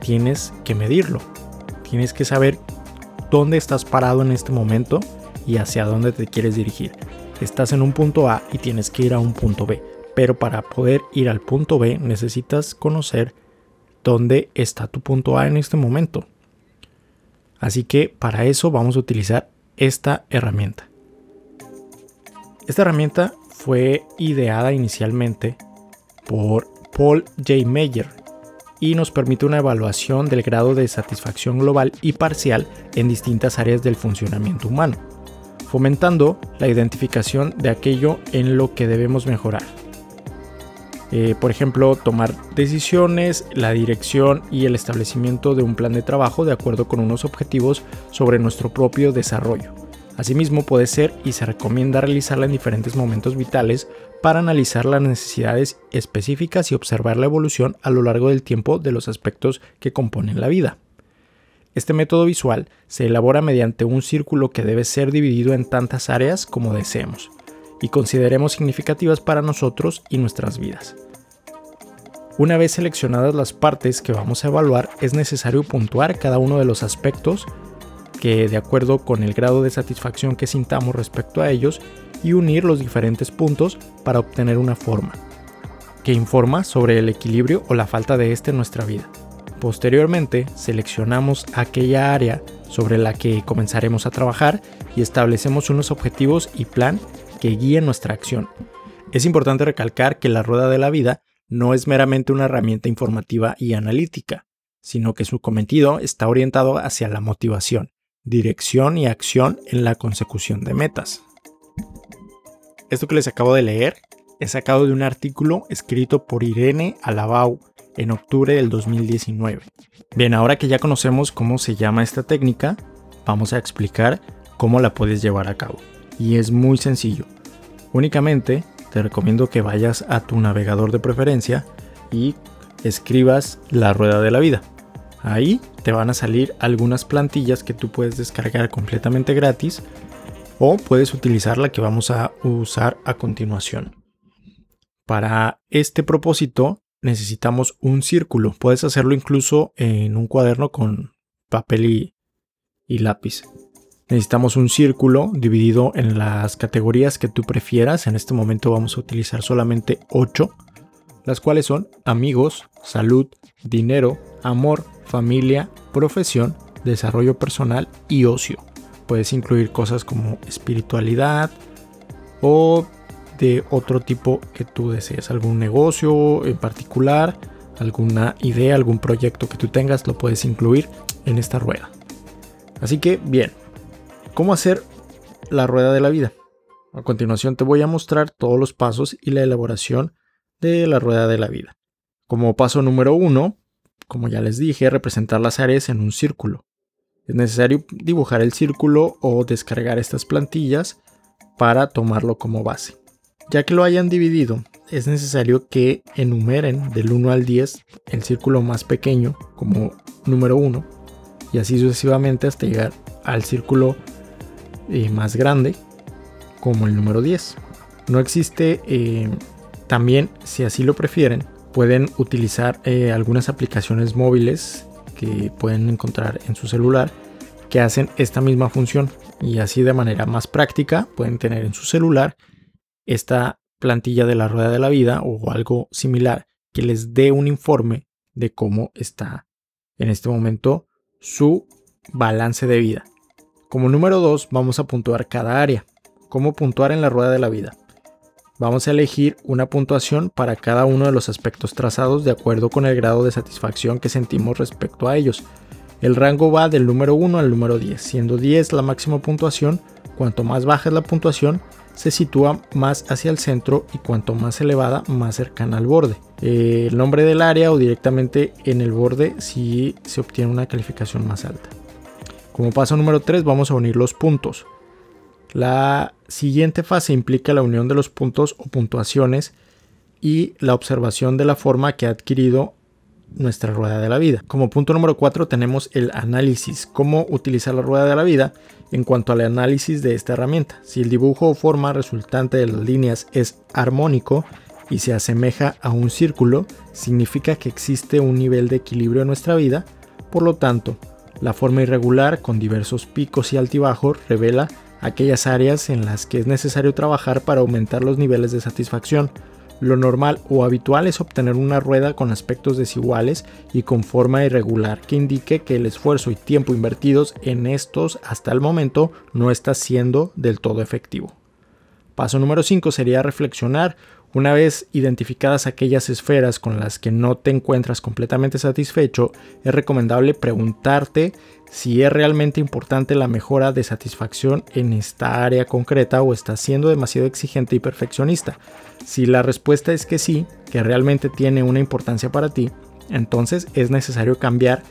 tienes 0.00 0.52
que 0.64 0.74
medirlo. 0.74 1.20
Tienes 1.88 2.12
que 2.12 2.24
saber 2.24 2.58
dónde 3.30 3.56
estás 3.56 3.84
parado 3.84 4.22
en 4.22 4.30
este 4.30 4.52
momento 4.52 5.00
y 5.46 5.56
hacia 5.56 5.84
dónde 5.84 6.12
te 6.12 6.26
quieres 6.26 6.54
dirigir. 6.54 6.92
Estás 7.40 7.72
en 7.72 7.82
un 7.82 7.92
punto 7.92 8.28
A 8.28 8.42
y 8.52 8.58
tienes 8.58 8.90
que 8.90 9.04
ir 9.04 9.14
a 9.14 9.18
un 9.18 9.32
punto 9.32 9.66
B, 9.66 9.82
pero 10.14 10.38
para 10.38 10.62
poder 10.62 11.00
ir 11.12 11.28
al 11.28 11.40
punto 11.40 11.78
B 11.78 11.98
necesitas 11.98 12.74
conocer 12.74 13.34
dónde 14.04 14.50
está 14.54 14.86
tu 14.86 15.00
punto 15.00 15.38
A 15.38 15.46
en 15.46 15.56
este 15.56 15.76
momento. 15.76 16.26
Así 17.58 17.84
que 17.84 18.14
para 18.18 18.44
eso 18.44 18.70
vamos 18.70 18.96
a 18.96 19.00
utilizar 19.00 19.50
esta 19.76 20.24
herramienta. 20.30 20.88
Esta 22.66 22.82
herramienta 22.82 23.34
fue 23.50 24.02
ideada 24.18 24.72
inicialmente 24.72 25.56
por 26.26 26.68
Paul 26.96 27.24
J. 27.36 27.66
Meyer 27.66 28.08
y 28.80 28.94
nos 28.94 29.10
permite 29.10 29.46
una 29.46 29.58
evaluación 29.58 30.28
del 30.28 30.42
grado 30.42 30.74
de 30.74 30.88
satisfacción 30.88 31.58
global 31.58 31.92
y 32.02 32.12
parcial 32.12 32.66
en 32.94 33.08
distintas 33.08 33.58
áreas 33.58 33.82
del 33.82 33.96
funcionamiento 33.96 34.68
humano, 34.68 34.96
fomentando 35.66 36.38
la 36.58 36.68
identificación 36.68 37.54
de 37.56 37.70
aquello 37.70 38.18
en 38.32 38.56
lo 38.56 38.74
que 38.74 38.86
debemos 38.86 39.26
mejorar. 39.26 39.62
Eh, 41.16 41.36
por 41.40 41.52
ejemplo, 41.52 41.94
tomar 41.94 42.34
decisiones, 42.56 43.46
la 43.52 43.70
dirección 43.70 44.42
y 44.50 44.66
el 44.66 44.74
establecimiento 44.74 45.54
de 45.54 45.62
un 45.62 45.76
plan 45.76 45.92
de 45.92 46.02
trabajo 46.02 46.44
de 46.44 46.52
acuerdo 46.52 46.88
con 46.88 46.98
unos 46.98 47.24
objetivos 47.24 47.84
sobre 48.10 48.40
nuestro 48.40 48.70
propio 48.70 49.12
desarrollo. 49.12 49.72
Asimismo, 50.16 50.66
puede 50.66 50.88
ser 50.88 51.14
y 51.24 51.30
se 51.30 51.46
recomienda 51.46 52.00
realizarla 52.00 52.46
en 52.46 52.52
diferentes 52.52 52.96
momentos 52.96 53.36
vitales 53.36 53.86
para 54.24 54.40
analizar 54.40 54.86
las 54.86 55.02
necesidades 55.02 55.78
específicas 55.92 56.72
y 56.72 56.74
observar 56.74 57.16
la 57.16 57.26
evolución 57.26 57.76
a 57.82 57.90
lo 57.90 58.02
largo 58.02 58.30
del 58.30 58.42
tiempo 58.42 58.80
de 58.80 58.90
los 58.90 59.06
aspectos 59.06 59.60
que 59.78 59.92
componen 59.92 60.40
la 60.40 60.48
vida. 60.48 60.78
Este 61.76 61.92
método 61.92 62.24
visual 62.24 62.68
se 62.88 63.06
elabora 63.06 63.40
mediante 63.40 63.84
un 63.84 64.02
círculo 64.02 64.50
que 64.50 64.62
debe 64.62 64.82
ser 64.82 65.12
dividido 65.12 65.54
en 65.54 65.64
tantas 65.64 66.10
áreas 66.10 66.44
como 66.44 66.74
deseemos 66.74 67.30
y 67.80 67.88
consideremos 67.88 68.54
significativas 68.54 69.20
para 69.20 69.42
nosotros 69.42 70.02
y 70.08 70.18
nuestras 70.18 70.58
vidas. 70.58 70.96
Una 72.36 72.56
vez 72.56 72.72
seleccionadas 72.72 73.32
las 73.32 73.52
partes 73.52 74.02
que 74.02 74.12
vamos 74.12 74.44
a 74.44 74.48
evaluar, 74.48 74.90
es 75.00 75.14
necesario 75.14 75.62
puntuar 75.62 76.18
cada 76.18 76.38
uno 76.38 76.58
de 76.58 76.64
los 76.64 76.82
aspectos 76.82 77.46
que 78.20 78.48
de 78.48 78.56
acuerdo 78.56 78.98
con 78.98 79.22
el 79.22 79.34
grado 79.34 79.62
de 79.62 79.70
satisfacción 79.70 80.34
que 80.34 80.48
sintamos 80.48 80.96
respecto 80.96 81.42
a 81.42 81.50
ellos 81.50 81.80
y 82.24 82.32
unir 82.32 82.64
los 82.64 82.80
diferentes 82.80 83.30
puntos 83.30 83.78
para 84.02 84.18
obtener 84.18 84.58
una 84.58 84.74
forma 84.74 85.12
que 86.02 86.12
informa 86.12 86.64
sobre 86.64 86.98
el 86.98 87.08
equilibrio 87.08 87.62
o 87.68 87.74
la 87.74 87.86
falta 87.86 88.16
de 88.16 88.32
este 88.32 88.50
en 88.50 88.56
nuestra 88.56 88.84
vida. 88.84 89.08
Posteriormente, 89.60 90.46
seleccionamos 90.56 91.46
aquella 91.54 92.14
área 92.14 92.42
sobre 92.68 92.98
la 92.98 93.14
que 93.14 93.44
comenzaremos 93.44 94.06
a 94.06 94.10
trabajar 94.10 94.60
y 94.96 95.02
establecemos 95.02 95.70
unos 95.70 95.92
objetivos 95.92 96.50
y 96.54 96.64
plan 96.64 96.98
que 97.40 97.50
guíen 97.50 97.84
nuestra 97.84 98.14
acción 98.14 98.48
Es 99.12 99.24
importante 99.24 99.64
recalcar 99.64 100.18
que 100.18 100.28
la 100.28 100.42
rueda 100.42 100.68
de 100.68 100.78
la 100.78 100.90
vida 100.90 101.22
no 101.48 101.74
es 101.74 101.86
meramente 101.86 102.32
una 102.32 102.44
herramienta 102.44 102.88
informativa 102.88 103.54
y 103.58 103.74
analítica, 103.74 104.46
sino 104.80 105.14
que 105.14 105.24
su 105.24 105.40
cometido 105.40 105.98
está 105.98 106.28
orientado 106.28 106.78
hacia 106.78 107.08
la 107.08 107.20
motivación, 107.20 107.90
dirección 108.22 108.98
y 108.98 109.06
acción 109.06 109.58
en 109.66 109.84
la 109.84 109.94
consecución 109.94 110.62
de 110.62 110.74
metas. 110.74 111.22
Esto 112.90 113.06
que 113.06 113.14
les 113.14 113.28
acabo 113.28 113.54
de 113.54 113.62
leer 113.62 113.96
es 114.40 114.52
sacado 114.52 114.86
de 114.86 114.92
un 114.92 115.02
artículo 115.02 115.64
escrito 115.70 116.26
por 116.26 116.44
Irene 116.44 116.96
Alabau 117.02 117.60
en 117.96 118.10
octubre 118.10 118.54
del 118.54 118.68
2019. 118.68 119.62
Bien, 120.16 120.34
ahora 120.34 120.56
que 120.56 120.68
ya 120.68 120.78
conocemos 120.78 121.32
cómo 121.32 121.58
se 121.58 121.76
llama 121.76 122.02
esta 122.02 122.22
técnica, 122.22 122.76
vamos 123.24 123.52
a 123.52 123.58
explicar 123.58 124.20
cómo 124.56 124.80
la 124.80 124.94
puedes 124.94 125.22
llevar 125.22 125.48
a 125.48 125.56
cabo. 125.56 125.78
Y 126.18 126.36
es 126.36 126.50
muy 126.50 126.78
sencillo. 126.78 127.24
Únicamente 127.92 128.64
te 128.94 129.02
recomiendo 129.02 129.50
que 129.50 129.60
vayas 129.60 130.04
a 130.08 130.20
tu 130.20 130.38
navegador 130.38 130.92
de 130.92 131.00
preferencia 131.00 131.66
y 132.12 132.36
escribas 132.84 133.58
la 133.68 133.92
rueda 133.92 134.20
de 134.20 134.30
la 134.30 134.38
vida. 134.38 134.62
Ahí 135.20 135.60
te 135.82 135.90
van 135.90 136.10
a 136.10 136.14
salir 136.14 136.54
algunas 136.60 137.04
plantillas 137.04 137.64
que 137.64 137.74
tú 137.74 137.90
puedes 137.90 138.16
descargar 138.16 138.70
completamente 138.70 139.34
gratis 139.34 139.82
o 140.60 140.76
puedes 140.76 141.12
utilizar 141.12 141.58
la 141.58 141.70
que 141.70 141.80
vamos 141.80 142.12
a 142.12 142.34
usar 142.44 142.96
a 143.04 143.14
continuación. 143.14 143.96
Para 145.06 145.60
este 145.70 146.04
propósito 146.04 146.84
necesitamos 147.02 147.76
un 147.80 148.00
círculo. 148.00 148.54
Puedes 148.56 148.84
hacerlo 148.84 149.12
incluso 149.12 149.72
en 149.74 150.16
un 150.16 150.28
cuaderno 150.28 150.70
con 150.70 151.14
papel 151.48 151.84
y, 151.86 152.14
y 152.86 152.98
lápiz. 152.98 153.42
Necesitamos 154.08 154.56
un 154.56 154.68
círculo 154.68 155.30
dividido 155.32 155.92
en 155.94 156.18
las 156.18 156.56
categorías 156.56 157.18
que 157.18 157.28
tú 157.28 157.42
prefieras. 157.42 158.06
En 158.06 158.16
este 158.16 158.34
momento 158.34 158.70
vamos 158.70 158.96
a 158.96 159.00
utilizar 159.00 159.42
solamente 159.42 160.00
8, 160.10 160.50
las 161.24 161.40
cuales 161.40 161.64
son 161.66 161.88
amigos, 162.04 162.64
salud, 162.82 163.28
dinero, 163.62 164.18
amor, 164.42 164.84
familia, 165.06 165.70
profesión, 165.92 166.54
desarrollo 166.84 167.38
personal 167.38 167.88
y 168.08 168.26
ocio. 168.26 168.58
Puedes 169.06 169.32
incluir 169.32 169.70
cosas 169.70 170.04
como 170.04 170.38
espiritualidad 170.46 171.50
o 172.42 172.86
de 173.38 173.64
otro 173.70 174.00
tipo 174.00 174.38
que 174.52 174.66
tú 174.66 174.90
desees. 174.90 175.30
Algún 175.30 175.58
negocio 175.58 176.44
en 176.44 176.58
particular, 176.58 177.38
alguna 177.78 178.36
idea, 178.40 178.74
algún 178.74 178.98
proyecto 178.98 179.48
que 179.48 179.56
tú 179.56 179.68
tengas, 179.68 180.06
lo 180.06 180.18
puedes 180.18 180.44
incluir 180.44 180.90
en 181.24 181.38
esta 181.38 181.58
rueda. 181.58 181.90
Así 182.80 182.98
que 182.98 183.18
bien, 183.24 183.52
¿Cómo 184.34 184.52
hacer 184.52 184.82
la 185.48 185.68
rueda 185.68 185.92
de 185.92 186.00
la 186.00 186.10
vida? 186.10 186.32
A 186.92 187.02
continuación 187.02 187.54
te 187.54 187.62
voy 187.62 187.82
a 187.82 187.86
mostrar 187.86 188.30
todos 188.30 188.58
los 188.58 188.72
pasos 188.72 189.16
y 189.20 189.30
la 189.30 189.44
elaboración 189.44 190.12
de 190.60 190.88
la 190.88 190.98
rueda 190.98 191.28
de 191.28 191.38
la 191.38 191.46
vida. 191.46 191.76
Como 192.26 192.56
paso 192.56 192.82
número 192.82 193.14
uno, 193.14 193.58
como 194.08 194.26
ya 194.26 194.40
les 194.40 194.58
dije, 194.58 194.90
representar 194.90 195.40
las 195.40 195.60
áreas 195.60 195.88
en 195.88 196.00
un 196.00 196.10
círculo. 196.10 196.66
Es 197.28 197.36
necesario 197.36 197.86
dibujar 197.92 198.42
el 198.42 198.52
círculo 198.52 199.18
o 199.20 199.44
descargar 199.44 200.00
estas 200.00 200.24
plantillas 200.24 201.00
para 201.56 201.86
tomarlo 201.86 202.36
como 202.36 202.64
base. 202.64 202.96
Ya 203.52 203.62
que 203.62 203.74
lo 203.74 203.84
hayan 203.84 204.08
dividido, 204.08 204.64
es 204.90 205.06
necesario 205.06 205.68
que 205.68 206.02
enumeren 206.16 206.90
del 206.90 207.12
1 207.12 207.30
al 207.30 207.44
10 207.44 207.84
el 208.06 208.24
círculo 208.24 208.62
más 208.62 208.82
pequeño 208.82 209.38
como 209.54 209.92
número 210.26 210.56
1 210.56 210.84
y 211.52 211.58
así 211.58 211.78
sucesivamente 211.78 212.48
hasta 212.48 212.66
llegar 212.66 212.92
al 213.22 213.44
círculo 213.44 213.96
más 215.10 215.36
grande 215.36 215.74
como 216.60 216.86
el 216.86 216.96
número 216.96 217.20
10. 217.22 217.56
No 218.08 218.18
existe, 218.18 218.80
eh, 218.86 219.30
también 219.86 220.30
si 220.44 220.64
así 220.64 220.82
lo 220.82 220.94
prefieren, 220.94 221.44
pueden 221.72 222.08
utilizar 222.18 222.80
eh, 222.84 223.12
algunas 223.12 223.48
aplicaciones 223.48 224.14
móviles 224.14 224.86
que 225.16 225.52
pueden 225.58 225.88
encontrar 225.88 226.40
en 226.48 226.56
su 226.56 226.68
celular 226.68 227.10
que 227.68 227.80
hacen 227.80 228.08
esta 228.16 228.40
misma 228.40 228.68
función 228.68 229.10
y 229.40 229.58
así 229.58 229.82
de 229.82 229.92
manera 229.92 230.26
más 230.26 230.46
práctica 230.46 231.08
pueden 231.16 231.38
tener 231.38 231.64
en 231.64 231.74
su 231.74 231.84
celular 231.84 232.36
esta 233.04 233.60
plantilla 233.78 234.26
de 234.26 234.34
la 234.34 234.48
rueda 234.48 234.70
de 234.70 234.78
la 234.78 234.88
vida 234.88 235.20
o 235.22 235.50
algo 235.50 235.88
similar 235.90 236.46
que 236.72 236.82
les 236.82 237.14
dé 237.14 237.32
un 237.32 237.48
informe 237.48 238.06
de 238.32 238.52
cómo 238.52 238.90
está 238.94 239.46
en 239.98 240.08
este 240.08 240.28
momento 240.28 240.86
su 241.20 241.66
balance 242.12 242.66
de 242.66 242.78
vida. 242.78 243.04
Como 243.74 243.88
número 243.88 244.20
2 244.20 244.50
vamos 244.52 244.78
a 244.78 244.84
puntuar 244.84 245.26
cada 245.26 245.60
área. 245.60 245.84
¿Cómo 246.28 246.52
puntuar 246.52 246.92
en 246.92 247.00
la 247.00 247.10
rueda 247.10 247.32
de 247.32 247.40
la 247.40 247.48
vida? 247.48 247.74
Vamos 248.60 248.86
a 248.86 248.92
elegir 248.92 249.36
una 249.42 249.66
puntuación 249.66 250.30
para 250.30 250.54
cada 250.54 250.84
uno 250.84 251.06
de 251.06 251.10
los 251.10 251.28
aspectos 251.28 251.74
trazados 251.74 252.22
de 252.22 252.30
acuerdo 252.30 252.70
con 252.70 252.86
el 252.86 252.94
grado 252.94 253.24
de 253.24 253.32
satisfacción 253.32 253.98
que 253.98 254.08
sentimos 254.08 254.58
respecto 254.58 255.08
a 255.08 255.16
ellos. 255.16 255.42
El 256.00 256.14
rango 256.14 256.52
va 256.52 256.68
del 256.68 256.86
número 256.86 257.16
1 257.16 257.36
al 257.36 257.50
número 257.50 257.80
10, 257.80 258.00
siendo 258.00 258.36
10 258.36 258.74
la 258.74 258.82
máxima 258.82 259.18
puntuación, 259.18 259.80
cuanto 260.16 260.44
más 260.44 260.64
baja 260.66 260.90
es 260.90 260.94
la 260.94 261.02
puntuación, 261.02 261.60
se 261.96 262.12
sitúa 262.12 262.60
más 262.74 263.04
hacia 263.10 263.32
el 263.32 263.38
centro 263.38 263.86
y 263.92 263.98
cuanto 263.98 264.36
más 264.36 264.60
elevada, 264.60 265.02
más 265.08 265.34
cercana 265.34 265.78
al 265.78 265.88
borde. 265.88 266.14
El 266.40 266.96
nombre 266.96 267.24
del 267.24 267.42
área 267.42 267.72
o 267.72 267.78
directamente 267.78 268.54
en 268.64 268.80
el 268.80 268.92
borde 268.92 269.34
si 269.38 269.96
se 270.04 270.20
obtiene 270.20 270.52
una 270.52 270.66
calificación 270.66 271.26
más 271.26 271.44
alta. 271.44 271.70
Como 272.54 272.70
paso 272.70 272.96
número 272.96 273.18
3 273.18 273.42
vamos 273.42 273.72
a 273.72 273.74
unir 273.74 273.96
los 273.96 274.14
puntos. 274.14 274.64
La 275.52 276.14
siguiente 276.28 276.84
fase 276.84 277.12
implica 277.12 277.52
la 277.52 277.62
unión 277.62 277.88
de 277.88 277.96
los 277.96 278.08
puntos 278.08 278.54
o 278.58 278.68
puntuaciones 278.68 279.54
y 280.20 280.54
la 280.60 280.74
observación 280.74 281.36
de 281.36 281.46
la 281.46 281.56
forma 281.56 281.96
que 281.96 282.06
ha 282.06 282.10
adquirido 282.10 282.74
nuestra 283.34 283.72
rueda 283.72 283.98
de 283.98 284.08
la 284.08 284.18
vida. 284.18 284.44
Como 284.46 284.70
punto 284.70 284.92
número 284.92 285.16
4 285.16 285.48
tenemos 285.48 285.90
el 285.94 286.12
análisis, 286.14 286.86
cómo 286.86 287.26
utilizar 287.28 287.74
la 287.74 287.82
rueda 287.82 288.04
de 288.04 288.14
la 288.14 288.22
vida 288.22 288.52
en 288.92 289.02
cuanto 289.02 289.32
al 289.32 289.40
análisis 289.40 290.00
de 290.00 290.14
esta 290.14 290.34
herramienta. 290.34 290.80
Si 290.84 291.02
el 291.02 291.10
dibujo 291.10 291.48
o 291.48 291.54
forma 291.54 291.92
resultante 291.92 292.56
de 292.56 292.68
las 292.68 292.82
líneas 292.82 293.26
es 293.32 293.58
armónico 293.72 294.44
y 294.90 295.00
se 295.00 295.12
asemeja 295.12 295.74
a 295.82 295.90
un 295.90 296.08
círculo, 296.08 296.66
significa 296.92 297.56
que 297.56 297.68
existe 297.68 298.20
un 298.20 298.36
nivel 298.36 298.68
de 298.68 298.76
equilibrio 298.76 299.22
en 299.22 299.26
nuestra 299.26 299.56
vida, 299.56 299.84
por 300.30 300.44
lo 300.44 300.54
tanto, 300.54 300.96
la 301.44 301.52
forma 301.52 301.82
irregular, 301.82 302.40
con 302.40 302.58
diversos 302.58 303.04
picos 303.04 303.52
y 303.52 303.58
altibajos, 303.58 304.16
revela 304.30 304.66
aquellas 305.02 305.46
áreas 305.46 305.90
en 305.90 306.06
las 306.06 306.24
que 306.24 306.38
es 306.38 306.46
necesario 306.46 306.94
trabajar 306.94 307.42
para 307.42 307.60
aumentar 307.60 308.02
los 308.02 308.16
niveles 308.16 308.50
de 308.50 308.62
satisfacción. 308.62 309.30
Lo 309.78 309.98
normal 309.98 310.38
o 310.48 310.64
habitual 310.64 311.06
es 311.06 311.20
obtener 311.20 311.56
una 311.56 311.80
rueda 311.80 312.14
con 312.14 312.32
aspectos 312.32 312.78
desiguales 312.78 313.44
y 313.74 313.82
con 313.82 314.04
forma 314.04 314.46
irregular 314.46 315.02
que 315.02 315.16
indique 315.16 315.60
que 315.60 315.76
el 315.76 315.84
esfuerzo 315.84 316.30
y 316.30 316.34
tiempo 316.34 316.72
invertidos 316.72 317.34
en 317.42 317.66
estos 317.66 318.18
hasta 318.24 318.50
el 318.50 318.62
momento 318.62 319.12
no 319.34 319.50
está 319.50 319.74
siendo 319.74 320.32
del 320.36 320.60
todo 320.60 320.80
efectivo. 320.80 321.34
Paso 322.14 322.38
número 322.38 322.62
5 322.62 322.90
sería 322.90 323.22
reflexionar 323.22 323.96
una 324.34 324.52
vez 324.52 324.88
identificadas 324.92 325.66
aquellas 325.66 326.10
esferas 326.10 326.58
con 326.58 326.80
las 326.80 326.98
que 326.98 327.12
no 327.12 327.36
te 327.36 327.50
encuentras 327.52 328.00
completamente 328.00 328.58
satisfecho, 328.58 329.30
es 329.62 329.72
recomendable 329.72 330.34
preguntarte 330.34 331.32
si 331.70 332.02
es 332.02 332.12
realmente 332.12 332.60
importante 332.60 333.14
la 333.14 333.28
mejora 333.28 333.72
de 333.72 333.84
satisfacción 333.84 334.64
en 334.74 334.92
esta 334.92 335.44
área 335.44 335.64
concreta 335.64 336.20
o 336.20 336.32
estás 336.32 336.60
siendo 336.60 336.88
demasiado 336.88 337.26
exigente 337.26 337.76
y 337.76 337.80
perfeccionista. 337.80 338.58
Si 339.06 339.24
la 339.24 339.42
respuesta 339.42 339.92
es 339.92 340.04
que 340.04 340.18
sí, 340.18 340.46
que 340.70 340.82
realmente 340.82 341.28
tiene 341.28 341.62
una 341.62 341.78
importancia 341.78 342.30
para 342.30 342.48
ti, 342.48 342.70
entonces 343.10 343.68
es 343.74 343.90
necesario 343.90 344.38
cambiar 344.38 344.82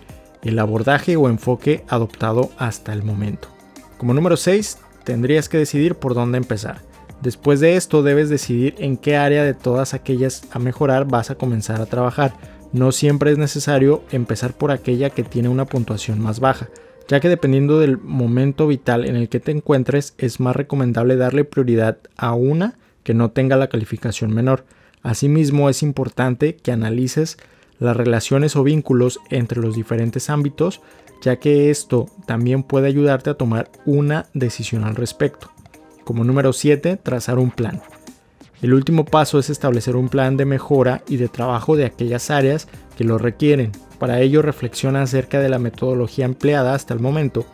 el 0.41 0.57
abordaje 0.59 1.17
o 1.17 1.27
enfoque 1.27 1.83
adoptado 1.89 2.49
hasta 2.57 2.93
el 2.93 3.03
momento. 3.03 3.49
Como 3.97 4.13
número 4.13 4.37
6, 4.37 4.77
tendrías 5.03 5.49
que 5.49 5.57
decidir 5.57 5.95
por 5.95 6.13
dónde 6.13 6.37
empezar. 6.37 6.92
Después 7.23 7.61
de 7.61 7.77
esto 7.77 8.03
debes 8.03 8.27
decidir 8.27 8.75
en 8.79 8.97
qué 8.97 9.15
área 9.15 9.45
de 9.45 9.53
todas 9.53 9.93
aquellas 9.93 10.43
a 10.51 10.59
mejorar 10.59 11.07
vas 11.07 11.29
a 11.29 11.35
comenzar 11.35 11.79
a 11.79 11.85
trabajar. 11.85 12.33
No 12.73 12.91
siempre 12.91 13.31
es 13.31 13.37
necesario 13.37 14.03
empezar 14.11 14.57
por 14.57 14.71
aquella 14.71 15.09
que 15.09 15.23
tiene 15.23 15.47
una 15.47 15.63
puntuación 15.63 16.19
más 16.19 16.41
baja, 16.41 16.67
ya 17.07 17.21
que 17.21 17.29
dependiendo 17.29 17.79
del 17.79 17.97
momento 17.97 18.67
vital 18.67 19.05
en 19.05 19.15
el 19.15 19.29
que 19.29 19.39
te 19.39 19.53
encuentres 19.53 20.15
es 20.17 20.41
más 20.41 20.53
recomendable 20.53 21.15
darle 21.15 21.45
prioridad 21.45 21.97
a 22.17 22.33
una 22.33 22.77
que 23.03 23.13
no 23.13 23.31
tenga 23.31 23.55
la 23.55 23.69
calificación 23.69 24.33
menor. 24.33 24.65
Asimismo 25.01 25.69
es 25.69 25.81
importante 25.81 26.57
que 26.57 26.73
analices 26.73 27.37
las 27.79 27.95
relaciones 27.95 28.57
o 28.57 28.63
vínculos 28.63 29.21
entre 29.29 29.61
los 29.61 29.77
diferentes 29.77 30.29
ámbitos, 30.29 30.81
ya 31.21 31.37
que 31.37 31.69
esto 31.69 32.07
también 32.27 32.63
puede 32.63 32.87
ayudarte 32.87 33.29
a 33.29 33.35
tomar 33.35 33.71
una 33.85 34.25
decisión 34.33 34.83
al 34.83 34.97
respecto. 34.97 35.53
Como 36.03 36.23
número 36.23 36.53
7, 36.53 36.97
trazar 36.97 37.39
un 37.39 37.51
plan. 37.51 37.81
El 38.61 38.73
último 38.73 39.05
paso 39.05 39.39
es 39.39 39.49
establecer 39.49 39.95
un 39.95 40.09
plan 40.09 40.37
de 40.37 40.45
mejora 40.45 41.03
y 41.07 41.17
de 41.17 41.27
trabajo 41.27 41.75
de 41.75 41.85
aquellas 41.85 42.29
áreas 42.29 42.67
que 42.97 43.03
lo 43.03 43.17
requieren. 43.17 43.71
Para 43.99 44.21
ello 44.21 44.41
reflexiona 44.41 45.01
acerca 45.01 45.39
de 45.39 45.49
la 45.49 45.59
metodología 45.59 46.25
empleada 46.25 46.73
hasta 46.73 46.93
el 46.93 46.99
momento, 46.99 47.45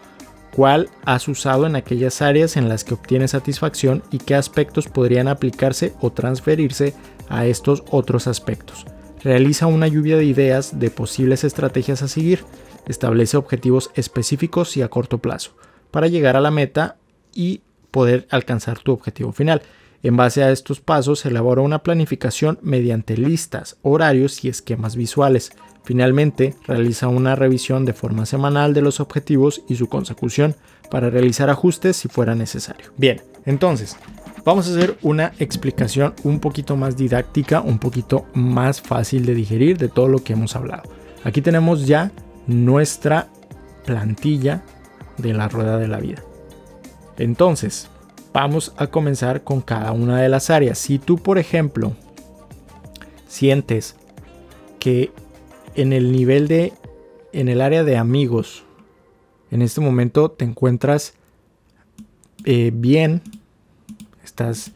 cuál 0.56 0.90
has 1.06 1.28
usado 1.28 1.66
en 1.66 1.76
aquellas 1.76 2.22
áreas 2.22 2.58
en 2.58 2.70
las 2.70 2.84
que 2.84 2.94
obtienes 2.94 3.32
satisfacción 3.32 4.04
y 4.12 4.20
qué 4.20 4.36
aspectos 4.36 4.88
podrían 4.88 5.28
aplicarse 5.28 5.94
o 6.02 6.12
transferirse 6.12 6.94
a 7.28 7.46
estos 7.46 7.84
otros 7.90 8.28
aspectos. 8.28 8.86
Realiza 9.24 9.68
una 9.68 9.88
lluvia 9.88 10.16
de 10.18 10.26
ideas 10.26 10.80
de 10.80 10.90
posibles 10.90 11.44
estrategias 11.44 12.02
a 12.02 12.08
seguir. 12.08 12.46
Establece 12.88 13.38
objetivos 13.38 13.92
específicos 13.96 14.78
y 14.78 14.82
a 14.82 14.90
corto 14.90 15.18
plazo 15.18 15.52
para 15.92 16.08
llegar 16.08 16.36
a 16.36 16.42
la 16.42 16.52
meta 16.52 16.98
y 17.34 17.62
poder 17.92 18.28
alcanzar 18.30 18.80
tu 18.80 18.92
objetivo 18.92 19.32
final. 19.32 19.62
En 20.02 20.16
base 20.16 20.44
a 20.44 20.52
estos 20.52 20.80
pasos, 20.80 21.26
elabora 21.26 21.62
una 21.62 21.84
planificación 21.84 22.58
mediante 22.62 23.18
listas, 23.18 23.78
horarios 23.82 24.46
y 24.46 24.50
esquemas 24.50 24.96
visuales. 24.96 25.52
Finalmente, 25.84 26.56
realiza 26.66 27.08
una 27.10 27.36
revisión 27.36 27.84
de 27.84 27.94
forma 27.94 28.26
semanal 28.26 28.74
de 28.74 28.82
los 28.82 29.00
objetivos 29.00 29.62
y 29.68 29.76
su 29.76 29.88
consecución 29.88 30.56
para 30.90 31.10
realizar 31.10 31.50
ajustes 31.50 31.98
si 31.98 32.08
fuera 32.08 32.34
necesario. 32.34 32.92
Bien, 32.96 33.22
entonces, 33.46 33.98
vamos 34.46 34.68
a 34.68 34.72
hacer 34.72 34.98
una 35.02 35.34
explicación 35.40 36.14
un 36.24 36.40
poquito 36.40 36.78
más 36.78 36.96
didáctica, 36.96 37.60
un 37.60 37.80
poquito 37.80 38.26
más 38.34 38.82
fácil 38.82 39.26
de 39.26 39.36
digerir 39.36 39.78
de 39.78 39.90
todo 39.90 40.08
lo 40.08 40.24
que 40.24 40.34
hemos 40.34 40.56
hablado. 40.56 40.84
Aquí 41.24 41.42
tenemos 41.42 41.86
ya 41.88 42.12
nuestra 42.48 43.28
plantilla 43.86 44.64
de 45.18 45.34
la 45.34 45.50
rueda 45.50 45.78
de 45.78 45.88
la 45.88 45.98
vida. 46.00 46.24
Entonces, 47.20 47.90
vamos 48.34 48.74
a 48.78 48.88
comenzar 48.88 49.44
con 49.44 49.62
cada 49.62 49.92
una 49.92 50.22
de 50.22 50.30
las 50.30 50.50
áreas. 50.50 50.80
Si 50.80 50.98
tú, 50.98 51.18
por 51.18 51.38
ejemplo, 51.38 51.94
sientes 53.28 53.96
que 54.80 55.12
en 55.76 55.94
el 55.94 56.12
nivel 56.12 56.48
de, 56.48 56.74
en 57.34 57.50
el 57.50 57.62
área 57.62 57.84
de 57.84 57.98
amigos, 57.98 58.64
en 59.52 59.62
este 59.62 59.82
momento 59.82 60.32
te 60.32 60.46
encuentras 60.46 61.14
eh, 62.46 62.72
bien, 62.74 63.22
estás 64.24 64.72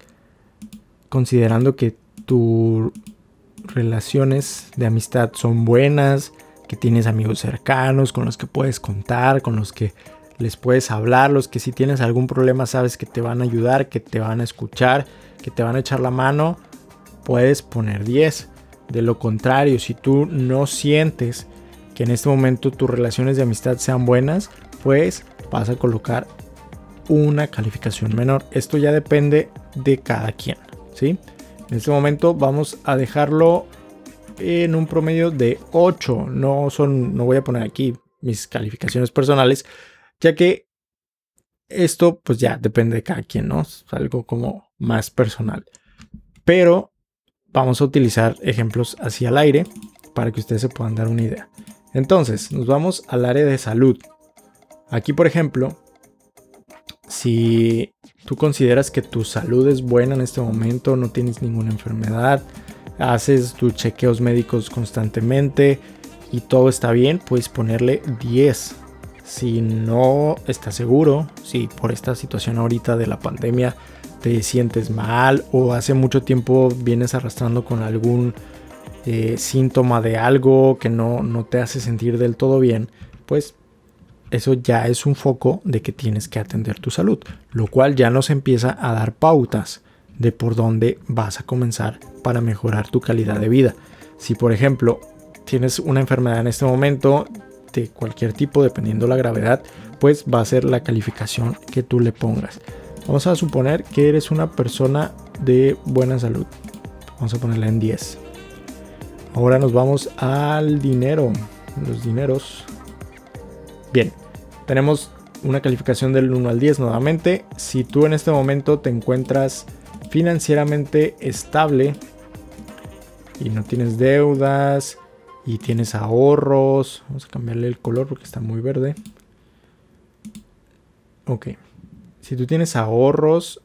considerando 1.09 1.75
que 1.75 1.95
tus 2.25 2.91
relaciones 3.63 4.71
de 4.75 4.85
amistad 4.85 5.31
son 5.33 5.63
buenas, 5.63 6.33
que 6.67 6.75
tienes 6.75 7.07
amigos 7.07 7.39
cercanos 7.39 8.11
con 8.11 8.25
los 8.25 8.37
que 8.37 8.47
puedes 8.47 8.79
contar, 8.79 9.41
con 9.41 9.55
los 9.55 9.71
que 9.71 9.93
les 10.37 10.57
puedes 10.57 10.91
hablar, 10.91 11.31
los 11.31 11.47
que 11.47 11.59
si 11.59 11.71
tienes 11.71 12.01
algún 12.01 12.27
problema 12.27 12.65
sabes 12.65 12.97
que 12.97 13.05
te 13.05 13.21
van 13.21 13.41
a 13.41 13.45
ayudar, 13.45 13.89
que 13.89 13.99
te 13.99 14.19
van 14.19 14.41
a 14.41 14.43
escuchar, 14.43 15.05
que 15.41 15.51
te 15.51 15.63
van 15.63 15.75
a 15.75 15.79
echar 15.79 15.99
la 15.99 16.11
mano, 16.11 16.57
puedes 17.23 17.61
poner 17.61 18.03
10. 18.03 18.49
De 18.89 19.01
lo 19.01 19.19
contrario, 19.19 19.79
si 19.79 19.93
tú 19.93 20.25
no 20.25 20.67
sientes 20.67 21.47
que 21.95 22.03
en 22.03 22.11
este 22.11 22.29
momento 22.29 22.71
tus 22.71 22.89
relaciones 22.89 23.37
de 23.37 23.43
amistad 23.43 23.77
sean 23.77 24.05
buenas, 24.05 24.49
pues 24.83 25.25
vas 25.51 25.69
a 25.69 25.75
colocar 25.75 26.27
una 27.09 27.47
calificación 27.47 28.15
menor. 28.15 28.43
Esto 28.51 28.77
ya 28.77 28.91
depende 28.91 29.49
de 29.75 29.99
cada 29.99 30.31
quien, 30.31 30.57
¿sí? 30.93 31.17
En 31.69 31.77
este 31.77 31.91
momento 31.91 32.33
vamos 32.33 32.77
a 32.83 32.95
dejarlo 32.95 33.65
en 34.39 34.75
un 34.75 34.87
promedio 34.87 35.31
de 35.31 35.59
8. 35.71 36.27
No 36.29 36.69
son 36.69 37.15
no 37.15 37.25
voy 37.25 37.37
a 37.37 37.43
poner 37.43 37.63
aquí 37.63 37.95
mis 38.21 38.47
calificaciones 38.47 39.11
personales, 39.11 39.65
ya 40.23 40.35
que 40.35 40.69
esto 41.67 42.21
pues 42.23 42.39
ya 42.39 42.57
depende 42.57 42.95
de 42.95 43.03
cada 43.03 43.23
quien, 43.23 43.49
¿no? 43.49 43.61
Es 43.61 43.85
algo 43.91 44.25
como 44.25 44.71
más 44.77 45.11
personal. 45.11 45.65
Pero 46.45 46.93
vamos 47.47 47.81
a 47.81 47.85
utilizar 47.85 48.37
ejemplos 48.41 48.95
hacia 49.01 49.29
el 49.29 49.37
aire 49.37 49.65
para 50.15 50.31
que 50.31 50.39
ustedes 50.39 50.61
se 50.61 50.69
puedan 50.69 50.95
dar 50.95 51.09
una 51.09 51.23
idea. 51.23 51.49
Entonces, 51.93 52.51
nos 52.51 52.65
vamos 52.65 53.03
al 53.07 53.25
área 53.25 53.45
de 53.45 53.57
salud. 53.57 53.97
Aquí, 54.89 55.11
por 55.11 55.27
ejemplo, 55.27 55.77
si 57.07 57.93
tú 58.25 58.37
consideras 58.37 58.91
que 58.91 59.01
tu 59.01 59.25
salud 59.25 59.67
es 59.67 59.81
buena 59.81 60.15
en 60.15 60.21
este 60.21 60.39
momento, 60.39 60.95
no 60.95 61.11
tienes 61.11 61.41
ninguna 61.41 61.71
enfermedad, 61.71 62.41
haces 62.97 63.53
tus 63.53 63.75
chequeos 63.75 64.21
médicos 64.21 64.69
constantemente 64.69 65.79
y 66.31 66.41
todo 66.41 66.69
está 66.69 66.91
bien, 66.91 67.19
puedes 67.19 67.49
ponerle 67.49 68.01
10 68.21 68.82
si 69.23 69.61
no 69.61 70.35
estás 70.47 70.75
seguro, 70.75 71.27
si 71.43 71.67
por 71.67 71.91
esta 71.91 72.15
situación 72.15 72.57
ahorita 72.57 72.97
de 72.97 73.07
la 73.07 73.19
pandemia 73.19 73.75
te 74.21 74.41
sientes 74.43 74.89
mal 74.89 75.45
o 75.51 75.73
hace 75.73 75.93
mucho 75.93 76.23
tiempo 76.23 76.69
vienes 76.69 77.13
arrastrando 77.13 77.65
con 77.65 77.83
algún 77.83 78.33
eh, 79.05 79.35
síntoma 79.37 80.01
de 80.01 80.17
algo 80.17 80.77
que 80.79 80.89
no, 80.89 81.23
no 81.23 81.45
te 81.45 81.59
hace 81.59 81.79
sentir 81.79 82.17
del 82.17 82.35
todo 82.35 82.59
bien, 82.59 82.89
pues 83.25 83.55
eso 84.31 84.53
ya 84.53 84.87
es 84.87 85.05
un 85.05 85.15
foco 85.15 85.61
de 85.63 85.81
que 85.81 85.91
tienes 85.91 86.27
que 86.27 86.39
atender 86.39 86.79
tu 86.79 86.89
salud, 86.89 87.19
lo 87.51 87.67
cual 87.67 87.95
ya 87.95 88.09
nos 88.09 88.29
empieza 88.29 88.77
a 88.79 88.93
dar 88.93 89.13
pautas 89.13 89.81
de 90.17 90.31
por 90.31 90.55
dónde 90.55 90.99
vas 91.07 91.39
a 91.39 91.43
comenzar 91.43 91.99
para 92.23 92.41
mejorar 92.41 92.87
tu 92.89 92.99
calidad 92.99 93.39
de 93.39 93.49
vida. 93.49 93.75
Si 94.17 94.35
por 94.35 94.53
ejemplo 94.53 94.99
tienes 95.45 95.79
una 95.79 95.99
enfermedad 95.99 96.39
en 96.39 96.47
este 96.47 96.65
momento, 96.65 97.27
de 97.73 97.89
cualquier 97.89 98.33
tipo, 98.33 98.63
dependiendo 98.63 99.07
la 99.07 99.15
gravedad, 99.15 99.61
pues 99.99 100.25
va 100.31 100.41
a 100.41 100.45
ser 100.45 100.63
la 100.63 100.83
calificación 100.83 101.57
que 101.71 101.83
tú 101.83 101.99
le 101.99 102.11
pongas. 102.11 102.59
Vamos 103.07 103.27
a 103.27 103.35
suponer 103.35 103.83
que 103.83 104.09
eres 104.09 104.31
una 104.31 104.51
persona 104.51 105.11
de 105.41 105.75
buena 105.85 106.19
salud. 106.19 106.45
Vamos 107.15 107.33
a 107.33 107.37
ponerla 107.39 107.67
en 107.67 107.79
10. 107.79 108.17
Ahora 109.33 109.59
nos 109.59 109.73
vamos 109.73 110.09
al 110.17 110.79
dinero. 110.79 111.33
Los 111.87 112.03
dineros. 112.03 112.63
Bien, 113.91 114.13
tenemos 114.67 115.11
una 115.43 115.61
calificación 115.61 116.13
del 116.13 116.33
1 116.33 116.49
al 116.49 116.59
10 116.59 116.79
nuevamente. 116.79 117.45
Si 117.57 117.83
tú 117.83 118.05
en 118.05 118.13
este 118.13 118.31
momento 118.31 118.79
te 118.79 118.89
encuentras 118.89 119.65
financieramente 120.09 121.15
estable 121.19 121.95
y 123.39 123.49
no 123.49 123.63
tienes 123.63 123.97
deudas, 123.97 124.97
y 125.45 125.57
tienes 125.57 125.95
ahorros. 125.95 127.03
Vamos 127.07 127.25
a 127.25 127.29
cambiarle 127.29 127.67
el 127.67 127.77
color 127.77 128.07
porque 128.07 128.23
está 128.23 128.39
muy 128.39 128.61
verde. 128.61 128.95
Ok. 131.25 131.49
Si 132.21 132.35
tú 132.35 132.45
tienes 132.45 132.75
ahorros 132.75 133.61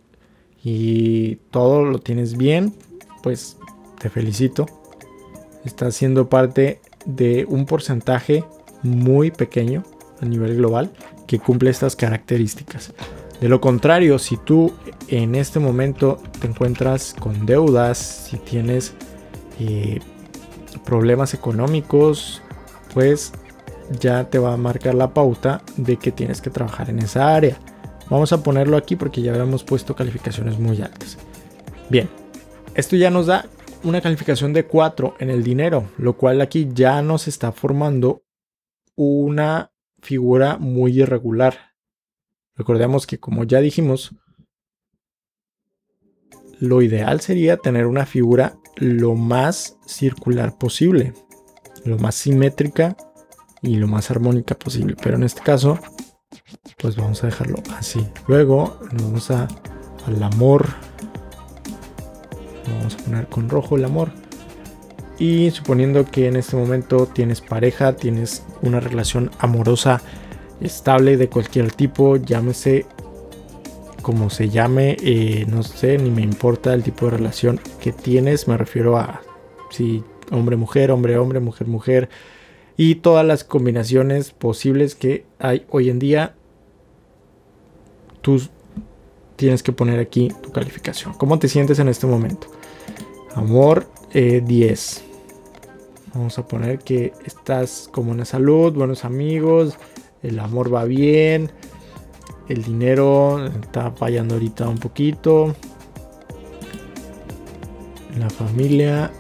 y 0.65 1.37
todo 1.51 1.85
lo 1.85 1.99
tienes 1.99 2.37
bien, 2.37 2.75
pues 3.23 3.57
te 4.01 4.11
felicito. 4.11 4.67
Estás 5.65 5.95
siendo 5.95 6.29
parte 6.29 6.81
de 7.05 7.45
un 7.49 7.67
porcentaje 7.67 8.45
muy 8.83 9.31
pequeño 9.31 9.85
a 10.21 10.25
nivel 10.25 10.57
global 10.57 10.91
que 11.27 11.39
cumple 11.39 11.71
estas 11.71 11.95
características. 11.95 12.93
De 13.41 13.49
lo 13.49 13.61
contrario, 13.61 14.19
si 14.19 14.37
tú 14.37 14.73
en 15.07 15.37
este 15.37 15.61
momento 15.61 16.21
te 16.41 16.49
encuentras 16.49 17.15
con 17.19 17.47
deudas, 17.47 17.99
si 17.99 18.37
tienes 18.39 18.95
eh, 19.61 20.01
problemas 20.89 21.35
económicos, 21.35 22.41
pues 22.95 23.35
ya 24.01 24.31
te 24.31 24.39
va 24.39 24.55
a 24.55 24.57
marcar 24.57 24.95
la 24.95 25.13
pauta 25.13 25.61
de 25.77 25.99
que 25.99 26.13
tienes 26.13 26.41
que 26.41 26.49
trabajar 26.49 26.89
en 26.89 27.01
esa 27.01 27.35
área. 27.35 27.59
Vamos 28.09 28.33
a 28.33 28.43
ponerlo 28.43 28.79
aquí 28.79 28.97
porque 28.97 29.21
ya 29.21 29.33
habíamos 29.33 29.65
puesto 29.65 29.95
calificaciones 29.95 30.59
muy 30.59 30.81
altas. 30.81 31.19
Bien, 31.91 32.09
esto 32.75 32.97
ya 32.97 33.11
nos 33.11 33.27
da 33.27 33.45
una 33.85 34.01
calificación 34.01 34.55
de 34.55 34.65
4 34.65 35.17
en 35.19 35.29
el 35.29 35.45
dinero, 35.45 35.91
lo 35.99 36.17
cual 36.17 36.41
aquí 36.41 36.71
ya 36.73 37.03
nos 37.03 37.29
está 37.29 37.53
formando 37.53 38.23
una 38.97 39.71
figura 40.01 40.57
muy 40.57 41.03
irregular. 41.03 41.75
Recordemos 42.57 43.07
que 43.07 43.21
como 43.21 43.45
ya 43.45 43.61
dijimos, 43.61 44.15
lo 46.61 46.81
ideal 46.81 47.21
sería 47.21 47.59
tener 47.59 47.85
una 47.85 48.07
figura 48.07 48.57
lo 48.81 49.15
más 49.15 49.77
circular 49.87 50.57
posible, 50.57 51.13
lo 51.85 51.99
más 51.99 52.15
simétrica 52.15 52.97
y 53.63 53.77
lo 53.77 53.89
más 53.89 54.11
armónica 54.11 54.55
posible. 54.55 54.97
Pero 55.03 55.17
en 55.17 55.25
este 55.25 55.43
caso, 55.43 55.79
pues 56.79 56.97
vamos 56.97 57.23
a 57.23 57.27
dejarlo 57.27 57.63
así. 57.77 58.07
Luego 58.27 58.79
vamos 58.93 59.31
a, 59.31 59.49
al 60.07 60.23
amor. 60.23 60.67
Vamos 62.79 62.95
a 62.95 62.99
poner 62.99 63.29
con 63.29 63.49
rojo 63.49 63.77
el 63.77 63.85
amor. 63.85 64.11
Y 65.19 65.51
suponiendo 65.51 66.05
que 66.05 66.29
en 66.29 66.37
este 66.37 66.57
momento 66.57 67.07
tienes 67.07 67.41
pareja, 67.41 67.97
tienes 67.97 68.45
una 68.63 68.79
relación 68.79 69.31
amorosa 69.39 70.01
estable 70.61 71.17
de 71.17 71.29
cualquier 71.29 71.73
tipo, 71.73 72.17
llámese 72.17 72.87
como 74.03 74.31
se 74.31 74.49
llame, 74.49 74.97
eh, 75.03 75.45
no 75.49 75.63
sé, 75.63 75.99
ni 75.99 76.11
me 76.11 76.23
importa 76.23 76.75
el 76.75 76.83
tipo 76.83 77.07
de 77.07 77.13
relación 77.13 77.61
que 77.81 77.93
tienes, 77.93 78.49
me 78.49 78.57
refiero 78.57 78.97
a 78.97 79.23
si 79.71 80.05
hombre-mujer, 80.31 80.91
hombre-hombre, 80.91 81.41
mujer-mujer 81.41 82.09
y 82.77 82.97
todas 82.97 83.27
las 83.27 83.45
combinaciones 83.45 84.31
posibles 84.31 84.95
que 84.95 85.25
hay 85.39 85.67
hoy 85.71 85.91
en 85.91 85.99
día. 85.99 86.35
Tú 88.21 88.41
tienes 89.37 89.63
que 89.63 89.73
poner 89.73 90.01
aquí 90.01 90.33
tu 90.43 90.53
calificación. 90.53 91.15
¿Cómo 91.15 91.39
te 91.39 91.49
sientes 91.49 91.79
en 91.79 91.89
este 91.89 92.07
momento? 92.07 92.49
Amor 93.35 93.87
10. 94.13 94.99
Eh, 94.99 95.09
Vamos 96.15 96.39
a 96.39 96.49
poner 96.49 96.79
que 96.79 97.13
estás 97.27 97.89
como 97.93 98.13
en 98.13 98.25
salud, 98.25 98.73
buenos 98.73 99.05
amigos, 99.05 99.77
el 100.23 100.39
amor 100.41 100.73
va 100.73 100.85
bien, 100.85 101.53
el 102.49 102.63
dinero 102.63 103.47
está 103.47 103.91
fallando 103.91 104.35
ahorita 104.35 104.69
un 104.69 104.79
poquito. 104.79 105.55
La 108.19 108.31
familia. 108.31 109.13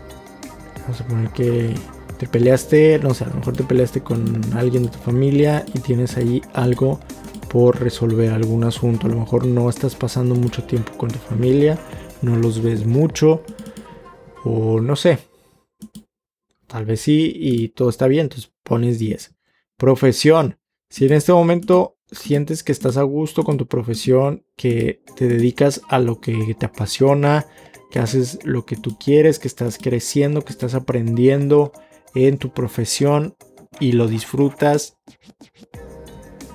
Vamos 0.82 1.00
a 1.00 1.06
poner 1.06 1.30
que 1.30 1.74
te 2.18 2.26
peleaste, 2.26 2.98
no 2.98 3.14
sé, 3.14 3.24
a 3.24 3.28
lo 3.28 3.36
mejor 3.36 3.54
te 3.56 3.62
peleaste 3.62 4.02
con 4.02 4.40
alguien 4.54 4.84
de 4.84 4.88
tu 4.88 4.98
familia 4.98 5.64
y 5.72 5.78
tienes 5.80 6.16
ahí 6.16 6.42
algo 6.54 6.98
por 7.48 7.80
resolver 7.80 8.32
algún 8.32 8.64
asunto. 8.64 9.06
A 9.06 9.10
lo 9.10 9.20
mejor 9.20 9.46
no 9.46 9.68
estás 9.68 9.94
pasando 9.94 10.34
mucho 10.34 10.64
tiempo 10.64 10.92
con 10.96 11.10
tu 11.10 11.18
familia, 11.18 11.78
no 12.22 12.36
los 12.36 12.62
ves 12.62 12.86
mucho 12.86 13.42
o 14.44 14.80
no 14.80 14.96
sé. 14.96 15.18
Tal 16.66 16.84
vez 16.84 17.02
sí 17.02 17.32
y 17.34 17.68
todo 17.68 17.90
está 17.90 18.06
bien, 18.08 18.24
entonces 18.24 18.52
pones 18.62 18.98
10. 18.98 19.34
Profesión. 19.76 20.58
Si 20.90 21.06
en 21.06 21.12
este 21.12 21.32
momento 21.32 21.97
sientes 22.10 22.62
que 22.62 22.72
estás 22.72 22.96
a 22.96 23.02
gusto 23.02 23.44
con 23.44 23.56
tu 23.56 23.66
profesión, 23.66 24.44
que 24.56 25.02
te 25.16 25.28
dedicas 25.28 25.82
a 25.88 25.98
lo 25.98 26.20
que 26.20 26.56
te 26.58 26.66
apasiona, 26.66 27.46
que 27.90 27.98
haces 27.98 28.38
lo 28.44 28.64
que 28.66 28.76
tú 28.76 28.98
quieres, 28.98 29.38
que 29.38 29.48
estás 29.48 29.78
creciendo, 29.78 30.44
que 30.44 30.52
estás 30.52 30.74
aprendiendo 30.74 31.72
en 32.14 32.38
tu 32.38 32.52
profesión 32.52 33.36
y 33.80 33.92
lo 33.92 34.08
disfrutas, 34.08 34.96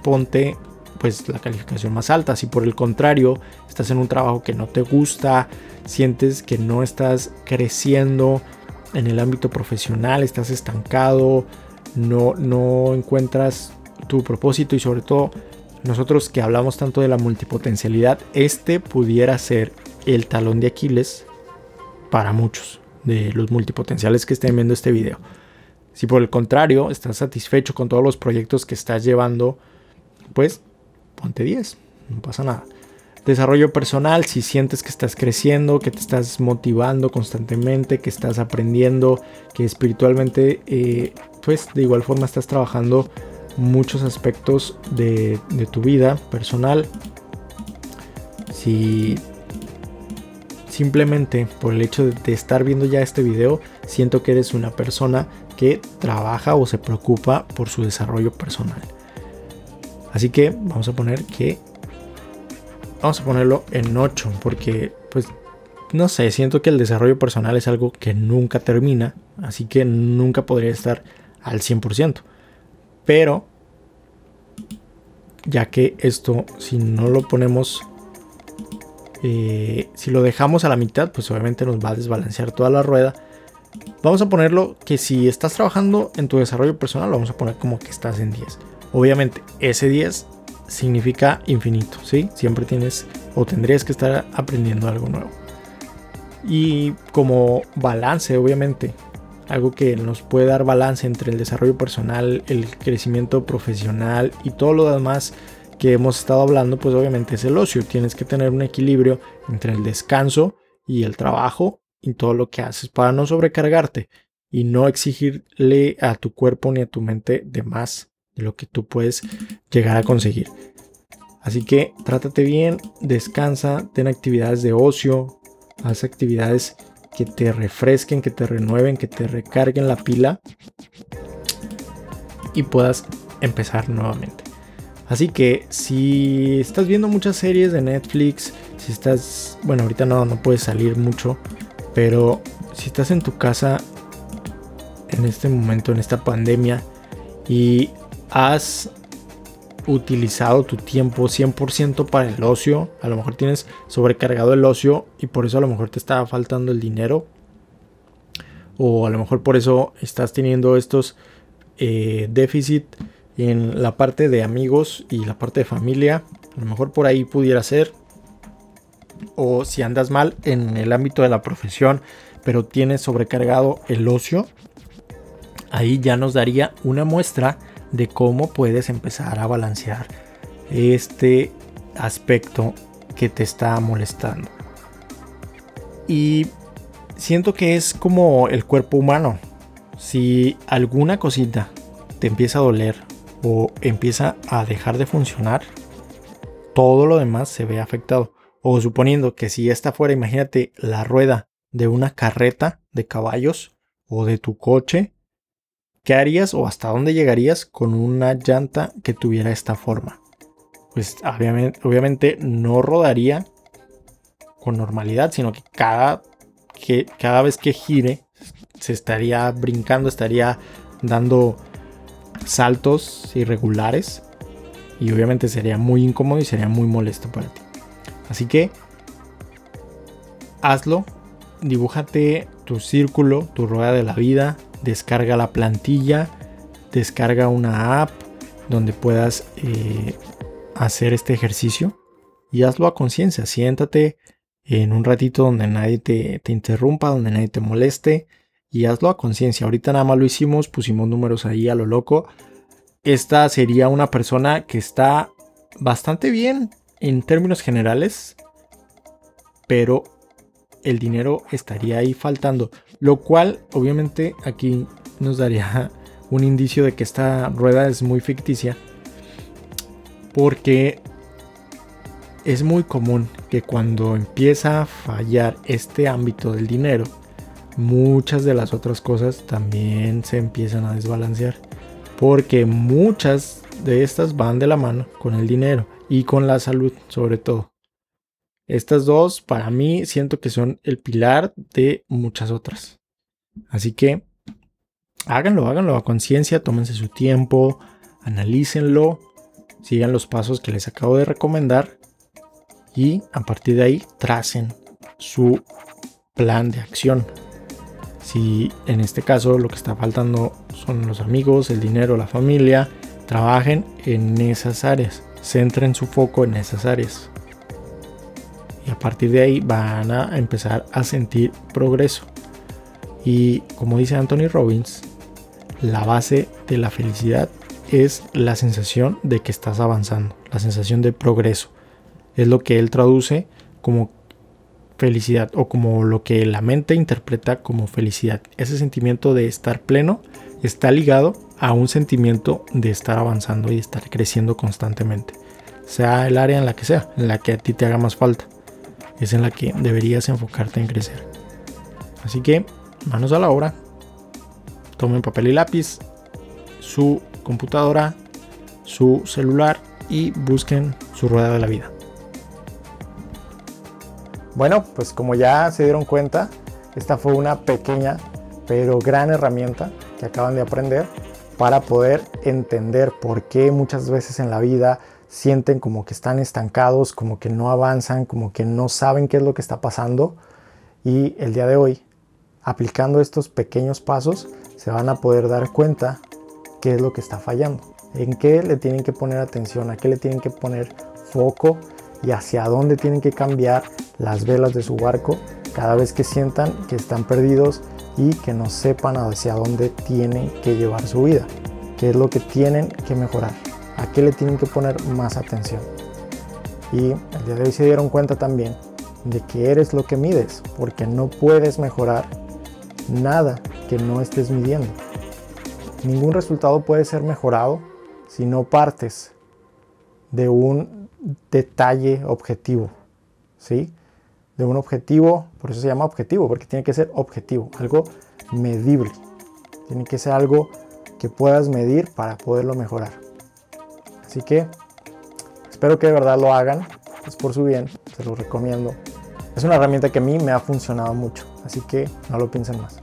ponte 0.04 0.58
pues 1.00 1.28
la 1.28 1.40
calificación 1.40 1.94
más 1.94 2.10
alta. 2.10 2.36
Si 2.36 2.48
por 2.48 2.64
el 2.64 2.76
contrario 2.76 3.40
estás 3.68 3.92
en 3.92 3.98
un 3.98 4.08
trabajo 4.08 4.42
que 4.42 4.54
no 4.54 4.68
te 4.68 4.82
gusta, 4.82 5.50
sientes 5.86 6.42
que 6.42 6.58
no 6.58 6.82
estás 6.82 7.34
creciendo 7.46 8.42
en 8.94 9.08
el 9.08 9.20
ámbito 9.20 9.50
profesional, 9.50 10.24
estás 10.24 10.50
estancado, 10.50 11.46
no, 11.96 12.36
no 12.36 12.94
encuentras 12.94 13.73
tu 14.08 14.24
propósito 14.24 14.76
y 14.76 14.80
sobre 14.80 15.02
todo 15.02 15.32
nosotros 15.84 16.30
que 16.30 16.42
hablamos 16.42 16.78
tanto 16.78 17.02
de 17.02 17.08
la 17.08 17.18
multipotencialidad, 17.18 18.20
este 18.34 18.80
pudiera 18.80 19.38
ser 19.38 19.74
el 20.06 20.28
talón 20.28 20.60
de 20.60 20.68
Aquiles 20.68 21.26
para 22.10 22.32
muchos 22.32 22.80
de 23.04 23.34
los 23.34 23.52
multipotenciales 23.52 24.26
que 24.26 24.34
estén 24.34 24.56
viendo 24.56 24.74
este 24.74 24.92
video. 24.92 25.20
Si 25.94 26.08
por 26.08 26.22
el 26.22 26.30
contrario 26.30 26.90
estás 26.90 27.18
satisfecho 27.18 27.74
con 27.74 27.90
todos 27.90 28.04
los 28.04 28.18
proyectos 28.18 28.66
que 28.66 28.76
estás 28.76 29.04
llevando, 29.04 29.58
pues 30.34 30.62
ponte 31.16 31.44
10, 31.44 31.78
no 32.10 32.22
pasa 32.22 32.44
nada. 32.44 32.64
Desarrollo 33.26 33.72
personal, 33.72 34.26
si 34.26 34.42
sientes 34.42 34.84
que 34.84 34.90
estás 34.90 35.16
creciendo, 35.16 35.80
que 35.80 35.92
te 35.92 36.00
estás 36.00 36.42
motivando 36.42 37.10
constantemente, 37.10 38.00
que 38.00 38.10
estás 38.10 38.38
aprendiendo, 38.38 39.22
que 39.54 39.64
espiritualmente, 39.64 40.62
eh, 40.66 41.14
pues 41.42 41.70
de 41.74 41.84
igual 41.84 42.04
forma 42.04 42.26
estás 42.26 42.48
trabajando 42.48 43.10
muchos 43.58 44.04
aspectos 44.04 44.78
de, 44.92 45.40
tu 45.72 45.82
vida 45.82 46.18
personal. 46.32 46.88
Si 48.54 49.16
simplemente 50.70 51.48
por 51.62 51.74
el 51.74 51.82
hecho 51.82 52.06
de 52.06 52.34
estar 52.34 52.64
viendo 52.64 52.86
ya 52.86 53.02
este 53.02 53.22
video, 53.22 53.62
siento 53.86 54.24
que 54.24 54.32
eres 54.32 54.54
una 54.54 54.72
persona 54.72 55.28
que 55.56 55.80
trabaja 56.00 56.56
o 56.56 56.66
se 56.66 56.78
preocupa 56.78 57.48
por 57.48 57.70
su 57.70 57.84
desarrollo 57.84 58.32
personal. 58.32 58.82
Así 60.12 60.30
que 60.30 60.50
vamos 60.50 60.88
a 60.88 60.94
poner 60.94 61.24
que 61.26 61.60
vamos 63.02 63.20
a 63.20 63.24
ponerlo 63.26 63.66
en 63.72 63.96
8 63.96 64.32
porque 64.42 64.94
pues 65.12 65.28
no 65.92 66.10
sé, 66.10 66.32
siento 66.32 66.64
que 66.64 66.72
el 66.72 66.80
desarrollo 66.80 67.20
personal 67.20 67.56
es 67.56 67.68
algo 67.68 67.92
que 67.92 68.16
nunca 68.16 68.60
termina, 68.60 69.14
así 69.42 69.66
que 69.66 69.86
nunca 69.86 70.44
podría 70.46 70.72
estar 70.72 71.04
al 71.44 71.60
100%. 71.60 72.24
Pero 73.06 73.46
ya 75.46 75.66
que 75.66 75.96
esto 76.00 76.46
si 76.58 76.78
no 76.78 77.08
lo 77.08 77.28
ponemos 77.28 77.84
eh, 79.24 79.90
si 79.96 80.12
lo 80.12 80.22
dejamos 80.22 80.66
a 80.66 80.70
la 80.70 80.76
mitad, 80.76 81.14
pues 81.14 81.32
obviamente 81.32 81.66
nos 81.66 81.80
va 81.80 81.90
a 81.90 81.96
desbalancear 81.96 82.52
toda 82.52 82.70
la 82.70 82.84
rueda. 82.84 83.14
Vamos 84.04 84.22
a 84.22 84.28
ponerlo 84.28 84.76
que 84.86 84.98
si 84.98 85.30
estás 85.30 85.54
trabajando 85.54 86.12
en 86.18 86.28
tu 86.28 86.38
desarrollo 86.38 86.78
personal, 86.78 87.10
lo 87.10 87.16
vamos 87.16 87.30
a 87.30 87.38
poner 87.38 87.56
como 87.56 87.80
que 87.80 87.88
estás 87.88 88.20
en 88.20 88.32
10. 88.32 88.60
Obviamente, 88.92 89.42
ese 89.60 89.88
10 89.88 90.28
significa 90.68 91.42
infinito, 91.46 92.00
¿sí? 92.04 92.30
Siempre 92.36 92.66
tienes 92.66 93.08
o 93.34 93.46
tendrías 93.46 93.86
que 93.86 93.94
estar 93.94 94.26
aprendiendo 94.34 94.90
algo 94.90 95.08
nuevo. 95.08 95.30
Y 96.44 96.92
como 97.14 97.62
balance, 97.76 98.36
obviamente, 98.38 98.94
algo 99.48 99.72
que 99.72 99.96
nos 99.96 100.22
puede 100.22 100.46
dar 100.46 100.64
balance 100.64 101.08
entre 101.08 101.32
el 101.32 101.38
desarrollo 101.38 101.78
personal, 101.78 102.44
el 102.48 102.66
crecimiento 102.78 103.46
profesional 103.46 104.32
y 104.44 104.52
todo 104.52 104.74
lo 104.74 104.90
demás 104.90 105.34
que 105.80 105.94
hemos 105.94 106.20
estado 106.20 106.42
hablando, 106.42 106.78
pues 106.78 106.96
obviamente 106.96 107.36
es 107.36 107.46
el 107.46 107.58
ocio. 107.58 107.84
Tienes 107.84 108.16
que 108.16 108.26
tener 108.26 108.50
un 108.50 108.62
equilibrio 108.62 109.20
entre 109.50 109.74
el 109.74 109.84
descanso 109.84 110.56
y 110.88 111.04
el 111.04 111.18
trabajo 111.18 111.82
y 112.02 112.14
todo 112.14 112.34
lo 112.34 112.50
que 112.50 112.62
haces 112.62 112.90
para 112.90 113.12
no 113.12 113.26
sobrecargarte 113.26 114.10
y 114.50 114.66
no 114.66 114.88
exigirle 114.88 115.98
a 116.00 116.16
tu 116.16 116.34
cuerpo 116.34 116.72
ni 116.72 116.82
a 116.82 116.86
tu 116.86 117.02
mente 117.02 117.44
de 117.46 117.64
más 117.64 118.12
de 118.36 118.44
lo 118.44 118.56
que 118.56 118.66
tú 118.66 118.88
puedes 118.88 119.22
llegar 119.72 119.98
a 119.98 120.04
conseguir. 120.04 120.48
Así 121.42 121.66
que 121.66 121.94
trátate 122.06 122.44
bien, 122.44 122.78
descansa, 123.02 123.90
ten 123.94 124.08
actividades 124.08 124.62
de 124.62 124.72
ocio, 124.74 125.42
haz 125.84 126.04
actividades 126.04 126.78
que 127.16 127.26
te 127.26 127.52
refresquen, 127.52 128.22
que 128.22 128.32
te 128.32 128.46
renueven, 128.46 128.98
que 128.98 129.08
te 129.08 129.28
recarguen 129.28 129.88
la 129.88 129.96
pila 129.96 130.40
y 132.54 132.64
puedas 132.64 133.06
empezar 133.42 133.90
nuevamente. 133.90 134.44
Así 135.08 135.28
que 135.28 135.66
si 135.70 136.60
estás 136.60 136.88
viendo 136.88 137.08
muchas 137.08 137.36
series 137.36 137.72
de 137.72 137.82
Netflix, 137.82 138.54
si 138.78 138.92
estás, 138.92 139.58
bueno, 139.64 139.84
ahorita 139.84 140.06
no, 140.06 140.26
no 140.26 140.42
puedes 140.42 140.64
salir 140.64 140.98
mucho, 140.98 141.38
pero 141.94 142.42
si 142.74 142.88
estás 142.88 143.12
en 143.12 143.22
tu 143.22 143.38
casa 143.38 143.80
en 145.10 145.26
este 145.26 145.50
momento, 145.50 145.92
en 145.92 146.00
esta 146.00 146.24
pandemia, 146.24 146.82
y 147.48 147.90
has 148.32 148.90
utilizado 149.88 150.64
tu 150.64 150.78
tiempo 150.78 151.24
100% 151.24 152.10
para 152.10 152.30
el 152.30 152.44
ocio, 152.44 152.90
a 153.02 153.10
lo 153.10 153.18
mejor 153.18 153.36
tienes 153.36 153.68
sobrecargado 153.88 154.54
el 154.54 154.66
ocio 154.66 155.06
y 155.20 155.28
por 155.28 155.46
eso 155.46 155.58
a 155.58 155.62
lo 155.62 155.68
mejor 155.68 155.90
te 155.90 156.00
está 156.00 156.26
faltando 156.26 156.72
el 156.72 156.80
dinero, 156.80 157.26
o 158.78 159.06
a 159.08 159.10
lo 159.10 159.20
mejor 159.20 159.44
por 159.44 159.56
eso 159.56 159.94
estás 160.02 160.34
teniendo 160.34 160.78
estos 160.78 161.16
eh, 161.78 162.28
déficit 162.32 162.86
en 163.38 163.82
la 163.82 163.98
parte 163.98 164.30
de 164.30 164.44
amigos 164.44 165.06
y 165.10 165.26
la 165.26 165.38
parte 165.38 165.62
de 165.62 165.66
familia, 165.66 166.24
a 166.56 166.60
lo 166.60 166.66
mejor 166.66 166.92
por 166.92 167.06
ahí 167.06 167.26
pudiera 167.26 167.64
ser, 167.64 167.92
o 169.36 169.66
si 169.66 169.82
andas 169.82 170.10
mal 170.10 170.36
en 170.44 170.78
el 170.78 170.92
ámbito 170.92 171.22
de 171.22 171.30
la 171.30 171.42
profesión, 171.42 172.02
pero 172.44 172.66
tienes 172.66 173.02
sobrecargado 173.02 173.80
el 173.88 174.08
ocio, 174.08 174.48
ahí 175.72 176.00
ya 176.00 176.18
nos 176.18 176.34
daría 176.34 176.74
una 176.84 177.06
muestra 177.06 177.58
de 177.94 178.08
cómo 178.08 178.52
puedes 178.52 178.90
empezar 178.90 179.40
a 179.40 179.48
balancear 179.48 180.08
este 180.70 181.52
aspecto 181.96 182.74
que 183.16 183.30
te 183.30 183.44
está 183.44 183.80
molestando. 183.80 184.50
Y 186.08 186.48
siento 187.16 187.54
que 187.54 187.76
es 187.76 187.94
como 187.94 188.50
el 188.50 188.66
cuerpo 188.66 188.98
humano. 188.98 189.40
Si 189.98 190.58
alguna 190.68 191.20
cosita 191.20 191.70
te 192.20 192.28
empieza 192.28 192.60
a 192.60 192.64
doler 192.64 192.96
o 193.44 193.72
empieza 193.82 194.36
a 194.50 194.66
dejar 194.66 194.98
de 194.98 195.06
funcionar, 195.06 195.62
todo 196.74 197.06
lo 197.06 197.20
demás 197.20 197.48
se 197.48 197.66
ve 197.66 197.80
afectado. 197.80 198.34
O 198.62 198.82
suponiendo 198.82 199.36
que 199.36 199.50
si 199.50 199.70
esta 199.70 199.92
fuera, 199.92 200.14
imagínate 200.14 200.74
la 200.78 201.04
rueda 201.04 201.50
de 201.72 201.88
una 201.88 202.12
carreta 202.12 202.82
de 202.92 203.06
caballos 203.06 203.76
o 204.08 204.26
de 204.26 204.38
tu 204.38 204.58
coche 204.58 205.13
¿Qué 206.06 206.16
harías 206.16 206.54
o 206.54 206.68
hasta 206.68 206.90
dónde 206.90 207.14
llegarías 207.14 207.66
con 207.66 207.94
una 207.94 208.34
llanta 208.34 208.92
que 209.04 209.14
tuviera 209.14 209.52
esta 209.52 209.76
forma? 209.76 210.20
Pues 210.94 211.16
obviamente, 211.24 212.38
no 212.42 212.82
rodaría 212.82 213.46
con 214.60 214.76
normalidad, 214.76 215.32
sino 215.32 215.54
que 215.54 215.64
cada, 215.72 216.22
que 216.74 217.06
cada 217.18 217.42
vez 217.42 217.58
que 217.58 217.72
gire 217.72 218.26
se 218.82 218.92
estaría 218.92 219.50
brincando, 219.52 220.10
estaría 220.10 220.60
dando 221.02 221.56
saltos 222.46 223.32
irregulares 223.34 224.24
y 225.00 225.10
obviamente 225.14 225.48
sería 225.48 225.78
muy 225.78 226.04
incómodo 226.04 226.42
y 226.42 226.46
sería 226.46 226.68
muy 226.68 226.86
molesto 226.86 227.32
para 227.32 227.48
ti. 227.48 227.62
Así 228.28 228.46
que 228.46 228.72
hazlo, 230.62 231.06
dibújate 231.62 232.50
tu 232.66 232.82
círculo, 232.82 233.48
tu 233.54 233.68
rueda 233.68 233.94
de 233.94 234.04
la 234.04 234.16
vida, 234.16 234.58
descarga 234.84 235.38
la 235.38 235.52
plantilla, 235.52 236.30
descarga 236.92 237.48
una 237.48 238.02
app 238.02 238.12
donde 238.70 238.94
puedas 238.94 239.46
eh, 239.58 240.16
hacer 240.76 241.14
este 241.14 241.34
ejercicio 241.34 242.00
y 242.52 242.64
hazlo 242.64 242.88
a 242.88 242.94
conciencia. 242.94 243.46
Siéntate 243.46 244.18
en 244.64 244.94
un 244.94 245.04
ratito 245.04 245.44
donde 245.44 245.68
nadie 245.68 245.98
te, 245.98 246.40
te 246.40 246.52
interrumpa, 246.52 247.10
donde 247.10 247.32
nadie 247.32 247.48
te 247.48 247.60
moleste 247.60 248.28
y 248.70 248.86
hazlo 248.86 249.10
a 249.10 249.18
conciencia. 249.18 249.66
Ahorita 249.66 249.94
nada 249.94 250.06
más 250.06 250.18
lo 250.18 250.26
hicimos, 250.26 250.68
pusimos 250.68 251.08
números 251.08 251.46
ahí 251.46 251.70
a 251.70 251.76
lo 251.76 251.86
loco. 251.86 252.28
Esta 253.04 253.48
sería 253.50 253.90
una 253.90 254.10
persona 254.10 254.66
que 254.66 254.78
está 254.78 255.30
bastante 255.80 256.32
bien 256.32 256.70
en 257.00 257.22
términos 257.22 257.62
generales, 257.62 258.36
pero 259.68 260.04
el 260.84 261.00
dinero 261.00 261.44
estaría 261.52 261.98
ahí 261.98 262.14
faltando, 262.14 262.72
lo 263.04 263.18
cual 263.18 263.60
obviamente 263.74 264.34
aquí 264.46 264.88
nos 265.20 265.38
daría 265.38 265.92
un 266.30 266.42
indicio 266.46 266.86
de 266.86 266.94
que 266.94 267.04
esta 267.04 267.50
rueda 267.50 267.90
es 267.90 268.02
muy 268.02 268.22
ficticia, 268.22 268.78
porque 270.34 271.02
es 272.46 272.64
muy 272.64 272.84
común 272.84 273.28
que 273.50 273.62
cuando 273.62 274.16
empieza 274.16 274.84
a 274.84 274.86
fallar 274.86 275.58
este 275.66 276.08
ámbito 276.08 276.54
del 276.54 276.66
dinero, 276.66 277.04
muchas 277.76 278.46
de 278.46 278.54
las 278.54 278.74
otras 278.74 279.02
cosas 279.02 279.46
también 279.48 280.24
se 280.24 280.38
empiezan 280.38 280.86
a 280.86 280.94
desbalancear. 280.94 281.56
Porque 282.18 282.66
muchas 282.66 283.64
de 283.84 284.04
estas 284.04 284.38
van 284.38 284.60
de 284.60 284.68
la 284.68 284.78
mano 284.78 285.08
con 285.20 285.34
el 285.34 285.46
dinero 285.46 285.86
y 286.08 286.24
con 286.24 286.48
la 286.48 286.58
salud 286.58 286.94
sobre 287.10 287.38
todo. 287.38 287.73
Estas 288.68 289.06
dos 289.06 289.42
para 289.42 289.70
mí 289.70 290.06
siento 290.06 290.40
que 290.40 290.50
son 290.50 290.80
el 290.84 291.00
pilar 291.00 291.54
de 291.56 292.06
muchas 292.08 292.52
otras. 292.52 293.00
Así 293.70 293.92
que 293.94 294.26
háganlo, 295.26 295.68
háganlo 295.68 295.96
a 295.96 296.04
conciencia, 296.04 296.64
tómense 296.64 296.94
su 296.94 297.10
tiempo, 297.10 297.80
analícenlo, 298.22 299.20
sigan 299.82 300.12
los 300.12 300.28
pasos 300.28 300.62
que 300.62 300.72
les 300.72 300.88
acabo 300.88 301.18
de 301.18 301.26
recomendar 301.26 301.98
y 302.96 303.22
a 303.34 303.42
partir 303.42 303.76
de 303.76 303.84
ahí 303.84 304.04
tracen 304.18 304.74
su 305.18 305.62
plan 306.34 306.72
de 306.72 306.80
acción. 306.80 307.26
Si 308.22 308.72
en 308.88 309.02
este 309.02 309.22
caso 309.22 309.58
lo 309.60 309.68
que 309.68 309.76
está 309.76 309.96
faltando 309.96 310.54
son 310.74 311.06
los 311.06 311.20
amigos, 311.20 311.70
el 311.70 311.80
dinero, 311.80 312.16
la 312.16 312.28
familia, 312.28 312.90
trabajen 313.26 313.86
en 314.06 314.40
esas 314.40 314.84
áreas, 314.86 315.24
centren 315.42 315.96
su 315.96 316.06
foco 316.08 316.44
en 316.44 316.56
esas 316.56 316.86
áreas. 316.86 317.30
Y 318.86 318.92
a 318.92 319.00
partir 319.00 319.32
de 319.32 319.42
ahí 319.42 319.60
van 319.60 320.12
a 320.12 320.38
empezar 320.38 320.86
a 320.92 321.04
sentir 321.04 321.52
progreso. 321.74 322.26
Y 323.26 323.60
como 323.76 323.98
dice 323.98 324.16
Anthony 324.16 324.48
Robbins, 324.52 325.02
la 325.82 326.04
base 326.04 326.50
de 326.68 326.78
la 326.78 326.90
felicidad 326.90 327.50
es 327.92 328.24
la 328.34 328.56
sensación 328.56 329.20
de 329.24 329.42
que 329.42 329.52
estás 329.52 329.80
avanzando, 329.80 330.36
la 330.52 330.60
sensación 330.60 331.02
de 331.02 331.14
progreso. 331.14 331.70
Es 332.36 332.48
lo 332.48 332.60
que 332.60 332.80
él 332.80 332.90
traduce 332.90 333.48
como 333.82 334.12
felicidad 334.98 335.52
o 335.56 335.68
como 335.68 336.04
lo 336.04 336.24
que 336.24 336.46
la 336.46 336.62
mente 336.62 336.96
interpreta 336.96 337.62
como 337.62 337.88
felicidad. 337.88 338.42
Ese 338.58 338.78
sentimiento 338.78 339.34
de 339.34 339.48
estar 339.48 339.82
pleno 339.82 340.22
está 340.64 340.92
ligado 340.92 341.34
a 341.60 341.74
un 341.74 341.88
sentimiento 341.88 342.66
de 342.74 342.90
estar 342.90 343.20
avanzando 343.20 343.72
y 343.72 343.78
estar 343.78 344.10
creciendo 344.10 344.58
constantemente. 344.58 345.34
Sea 345.86 346.28
el 346.28 346.38
área 346.38 346.58
en 346.58 346.66
la 346.66 346.74
que 346.74 346.86
sea, 346.86 347.10
en 347.18 347.28
la 347.28 347.38
que 347.38 347.54
a 347.54 347.58
ti 347.58 347.74
te 347.74 347.86
haga 347.86 347.98
más 347.98 348.16
falta. 348.16 348.48
Es 349.20 349.34
en 349.34 349.42
la 349.42 349.52
que 349.52 349.74
deberías 349.78 350.30
enfocarte 350.30 350.80
en 350.80 350.88
crecer. 350.88 351.28
Así 352.24 352.42
que, 352.42 352.66
manos 353.06 353.32
a 353.32 353.40
la 353.40 353.50
obra. 353.50 353.74
Tomen 354.98 355.22
papel 355.22 355.48
y 355.48 355.54
lápiz, 355.54 356.00
su 356.80 357.22
computadora, 357.44 358.16
su 358.84 359.22
celular 359.26 359.78
y 360.10 360.32
busquen 360.32 360.96
su 361.14 361.28
rueda 361.28 361.52
de 361.52 361.60
la 361.60 361.68
vida. 361.68 361.92
Bueno, 364.56 364.84
pues 364.96 365.14
como 365.14 365.36
ya 365.36 365.72
se 365.72 365.84
dieron 365.84 366.06
cuenta, 366.06 366.50
esta 366.96 367.18
fue 367.18 367.34
una 367.34 367.62
pequeña 367.62 368.18
pero 368.68 369.00
gran 369.00 369.30
herramienta 369.30 369.92
que 370.20 370.26
acaban 370.26 370.56
de 370.56 370.62
aprender 370.62 371.06
para 371.58 371.82
poder 371.82 372.22
entender 372.44 373.12
por 373.22 373.44
qué 373.44 373.72
muchas 373.72 374.10
veces 374.10 374.40
en 374.40 374.50
la 374.50 374.60
vida 374.60 375.00
sienten 375.34 375.80
como 375.80 376.06
que 376.06 376.14
están 376.14 376.38
estancados, 376.38 377.12
como 377.12 377.40
que 377.40 377.50
no 377.50 377.72
avanzan, 377.72 378.26
como 378.26 378.54
que 378.54 378.66
no 378.66 378.88
saben 378.88 379.28
qué 379.28 379.38
es 379.38 379.44
lo 379.44 379.56
que 379.56 379.64
está 379.64 379.82
pasando. 379.82 380.36
Y 381.04 381.36
el 381.40 381.56
día 381.56 381.66
de 381.66 381.76
hoy, 381.76 382.04
aplicando 382.62 383.20
estos 383.20 383.50
pequeños 383.50 384.00
pasos, 384.00 384.48
se 384.78 384.92
van 384.92 385.10
a 385.10 385.16
poder 385.16 385.48
dar 385.48 385.72
cuenta 385.72 386.22
qué 386.82 386.94
es 386.94 387.02
lo 387.02 387.14
que 387.14 387.22
está 387.22 387.40
fallando, 387.40 387.82
en 388.14 388.36
qué 388.36 388.62
le 388.62 388.78
tienen 388.78 389.02
que 389.02 389.12
poner 389.12 389.40
atención, 389.40 389.90
a 389.90 389.98
qué 389.98 390.08
le 390.08 390.18
tienen 390.18 390.40
que 390.40 390.52
poner 390.52 390.94
foco 391.32 391.80
y 392.22 392.30
hacia 392.30 392.66
dónde 392.66 392.96
tienen 392.96 393.20
que 393.20 393.32
cambiar 393.32 393.84
las 394.20 394.46
velas 394.46 394.74
de 394.74 394.84
su 394.84 394.96
barco 394.96 395.38
cada 395.74 395.96
vez 395.96 396.14
que 396.14 396.24
sientan 396.24 396.86
que 396.86 396.96
están 396.96 397.24
perdidos 397.24 397.82
y 398.18 398.36
que 398.36 398.54
no 398.54 398.70
sepan 398.70 399.18
hacia 399.18 399.56
dónde 399.56 399.90
tienen 399.90 400.52
que 400.62 400.76
llevar 400.76 401.08
su 401.08 401.24
vida, 401.24 401.48
qué 401.98 402.12
es 402.12 402.16
lo 402.16 402.30
que 402.30 402.40
tienen 402.40 402.90
que 402.90 403.16
mejorar, 403.16 403.54
a 404.04 404.12
qué 404.12 404.22
le 404.22 404.34
tienen 404.34 404.58
que 404.58 404.66
poner 404.66 405.02
más 405.06 405.38
atención. 405.38 405.82
Y 406.92 407.12
el 407.12 407.46
día 407.46 407.56
de 407.56 407.64
hoy 407.64 407.72
se 407.72 407.86
dieron 407.86 408.10
cuenta 408.10 408.36
también 408.36 408.76
de 409.24 409.40
que 409.40 409.72
eres 409.72 409.94
lo 409.94 410.04
que 410.04 410.18
mides, 410.18 410.62
porque 410.78 411.08
no 411.08 411.30
puedes 411.30 411.80
mejorar 411.80 412.26
nada 413.08 413.56
que 413.88 413.98
no 413.98 414.20
estés 414.20 414.52
midiendo. 414.52 414.88
Ningún 416.04 416.34
resultado 416.34 416.84
puede 416.84 417.06
ser 417.06 417.24
mejorado 417.24 417.80
si 418.28 418.46
no 418.46 418.66
partes 418.66 419.32
de 420.32 420.50
un 420.50 421.10
detalle 421.50 422.26
objetivo, 422.26 422.90
¿sí? 423.58 423.94
De 424.58 424.66
un 424.66 424.76
objetivo, 424.76 425.48
por 425.60 425.72
eso 425.72 425.80
se 425.80 425.88
llama 425.88 426.04
objetivo, 426.04 426.50
porque 426.50 426.66
tiene 426.66 426.84
que 426.84 426.94
ser 426.94 427.10
objetivo, 427.14 427.72
algo 427.80 428.04
medible. 428.52 429.12
Tiene 429.88 430.04
que 430.04 430.18
ser 430.18 430.34
algo 430.34 430.70
que 431.20 431.30
puedas 431.30 431.70
medir 431.70 432.12
para 432.12 432.38
poderlo 432.38 432.74
mejorar. 432.74 433.23
Así 434.34 434.42
que 434.42 434.66
espero 435.70 436.00
que 436.00 436.08
de 436.08 436.14
verdad 436.14 436.40
lo 436.40 436.52
hagan, 436.56 436.88
es 437.28 437.36
por 437.36 437.54
su 437.54 437.66
bien, 437.66 437.88
se 438.18 438.24
lo 438.24 438.34
recomiendo. 438.34 438.96
Es 439.56 439.64
una 439.64 439.76
herramienta 439.76 440.10
que 440.10 440.18
a 440.18 440.24
mí 440.24 440.40
me 440.40 440.52
ha 440.52 440.60
funcionado 440.60 441.14
mucho, 441.14 441.46
así 441.64 441.82
que 441.82 442.10
no 442.32 442.40
lo 442.40 442.50
piensen 442.50 442.82
más. 442.82 443.00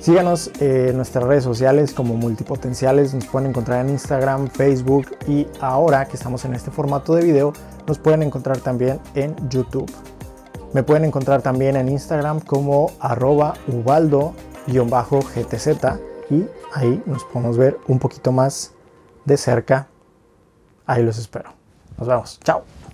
Síganos 0.00 0.50
en 0.58 0.96
nuestras 0.96 1.24
redes 1.24 1.44
sociales 1.44 1.92
como 1.92 2.14
multipotenciales, 2.14 3.12
nos 3.12 3.26
pueden 3.26 3.50
encontrar 3.50 3.84
en 3.84 3.90
Instagram, 3.90 4.48
Facebook 4.48 5.18
y 5.26 5.46
ahora 5.60 6.06
que 6.06 6.16
estamos 6.16 6.46
en 6.46 6.54
este 6.54 6.70
formato 6.70 7.14
de 7.14 7.24
video, 7.24 7.52
nos 7.86 7.98
pueden 7.98 8.22
encontrar 8.22 8.56
también 8.56 9.00
en 9.14 9.36
YouTube. 9.50 9.92
Me 10.72 10.82
pueden 10.82 11.04
encontrar 11.04 11.42
también 11.42 11.76
en 11.76 11.90
Instagram 11.90 12.40
como 12.40 12.90
arroba 13.00 13.52
ubaldo-gtz 13.66 14.38
y 16.30 16.46
ahí 16.72 17.02
nos 17.04 17.22
podemos 17.24 17.58
ver 17.58 17.76
un 17.86 17.98
poquito 17.98 18.32
más 18.32 18.72
de 19.26 19.36
cerca. 19.36 19.88
Ahí 20.88 21.02
los 21.04 21.18
espero. 21.18 21.52
Nos 21.98 22.08
vemos. 22.08 22.40
Chao. 22.42 22.64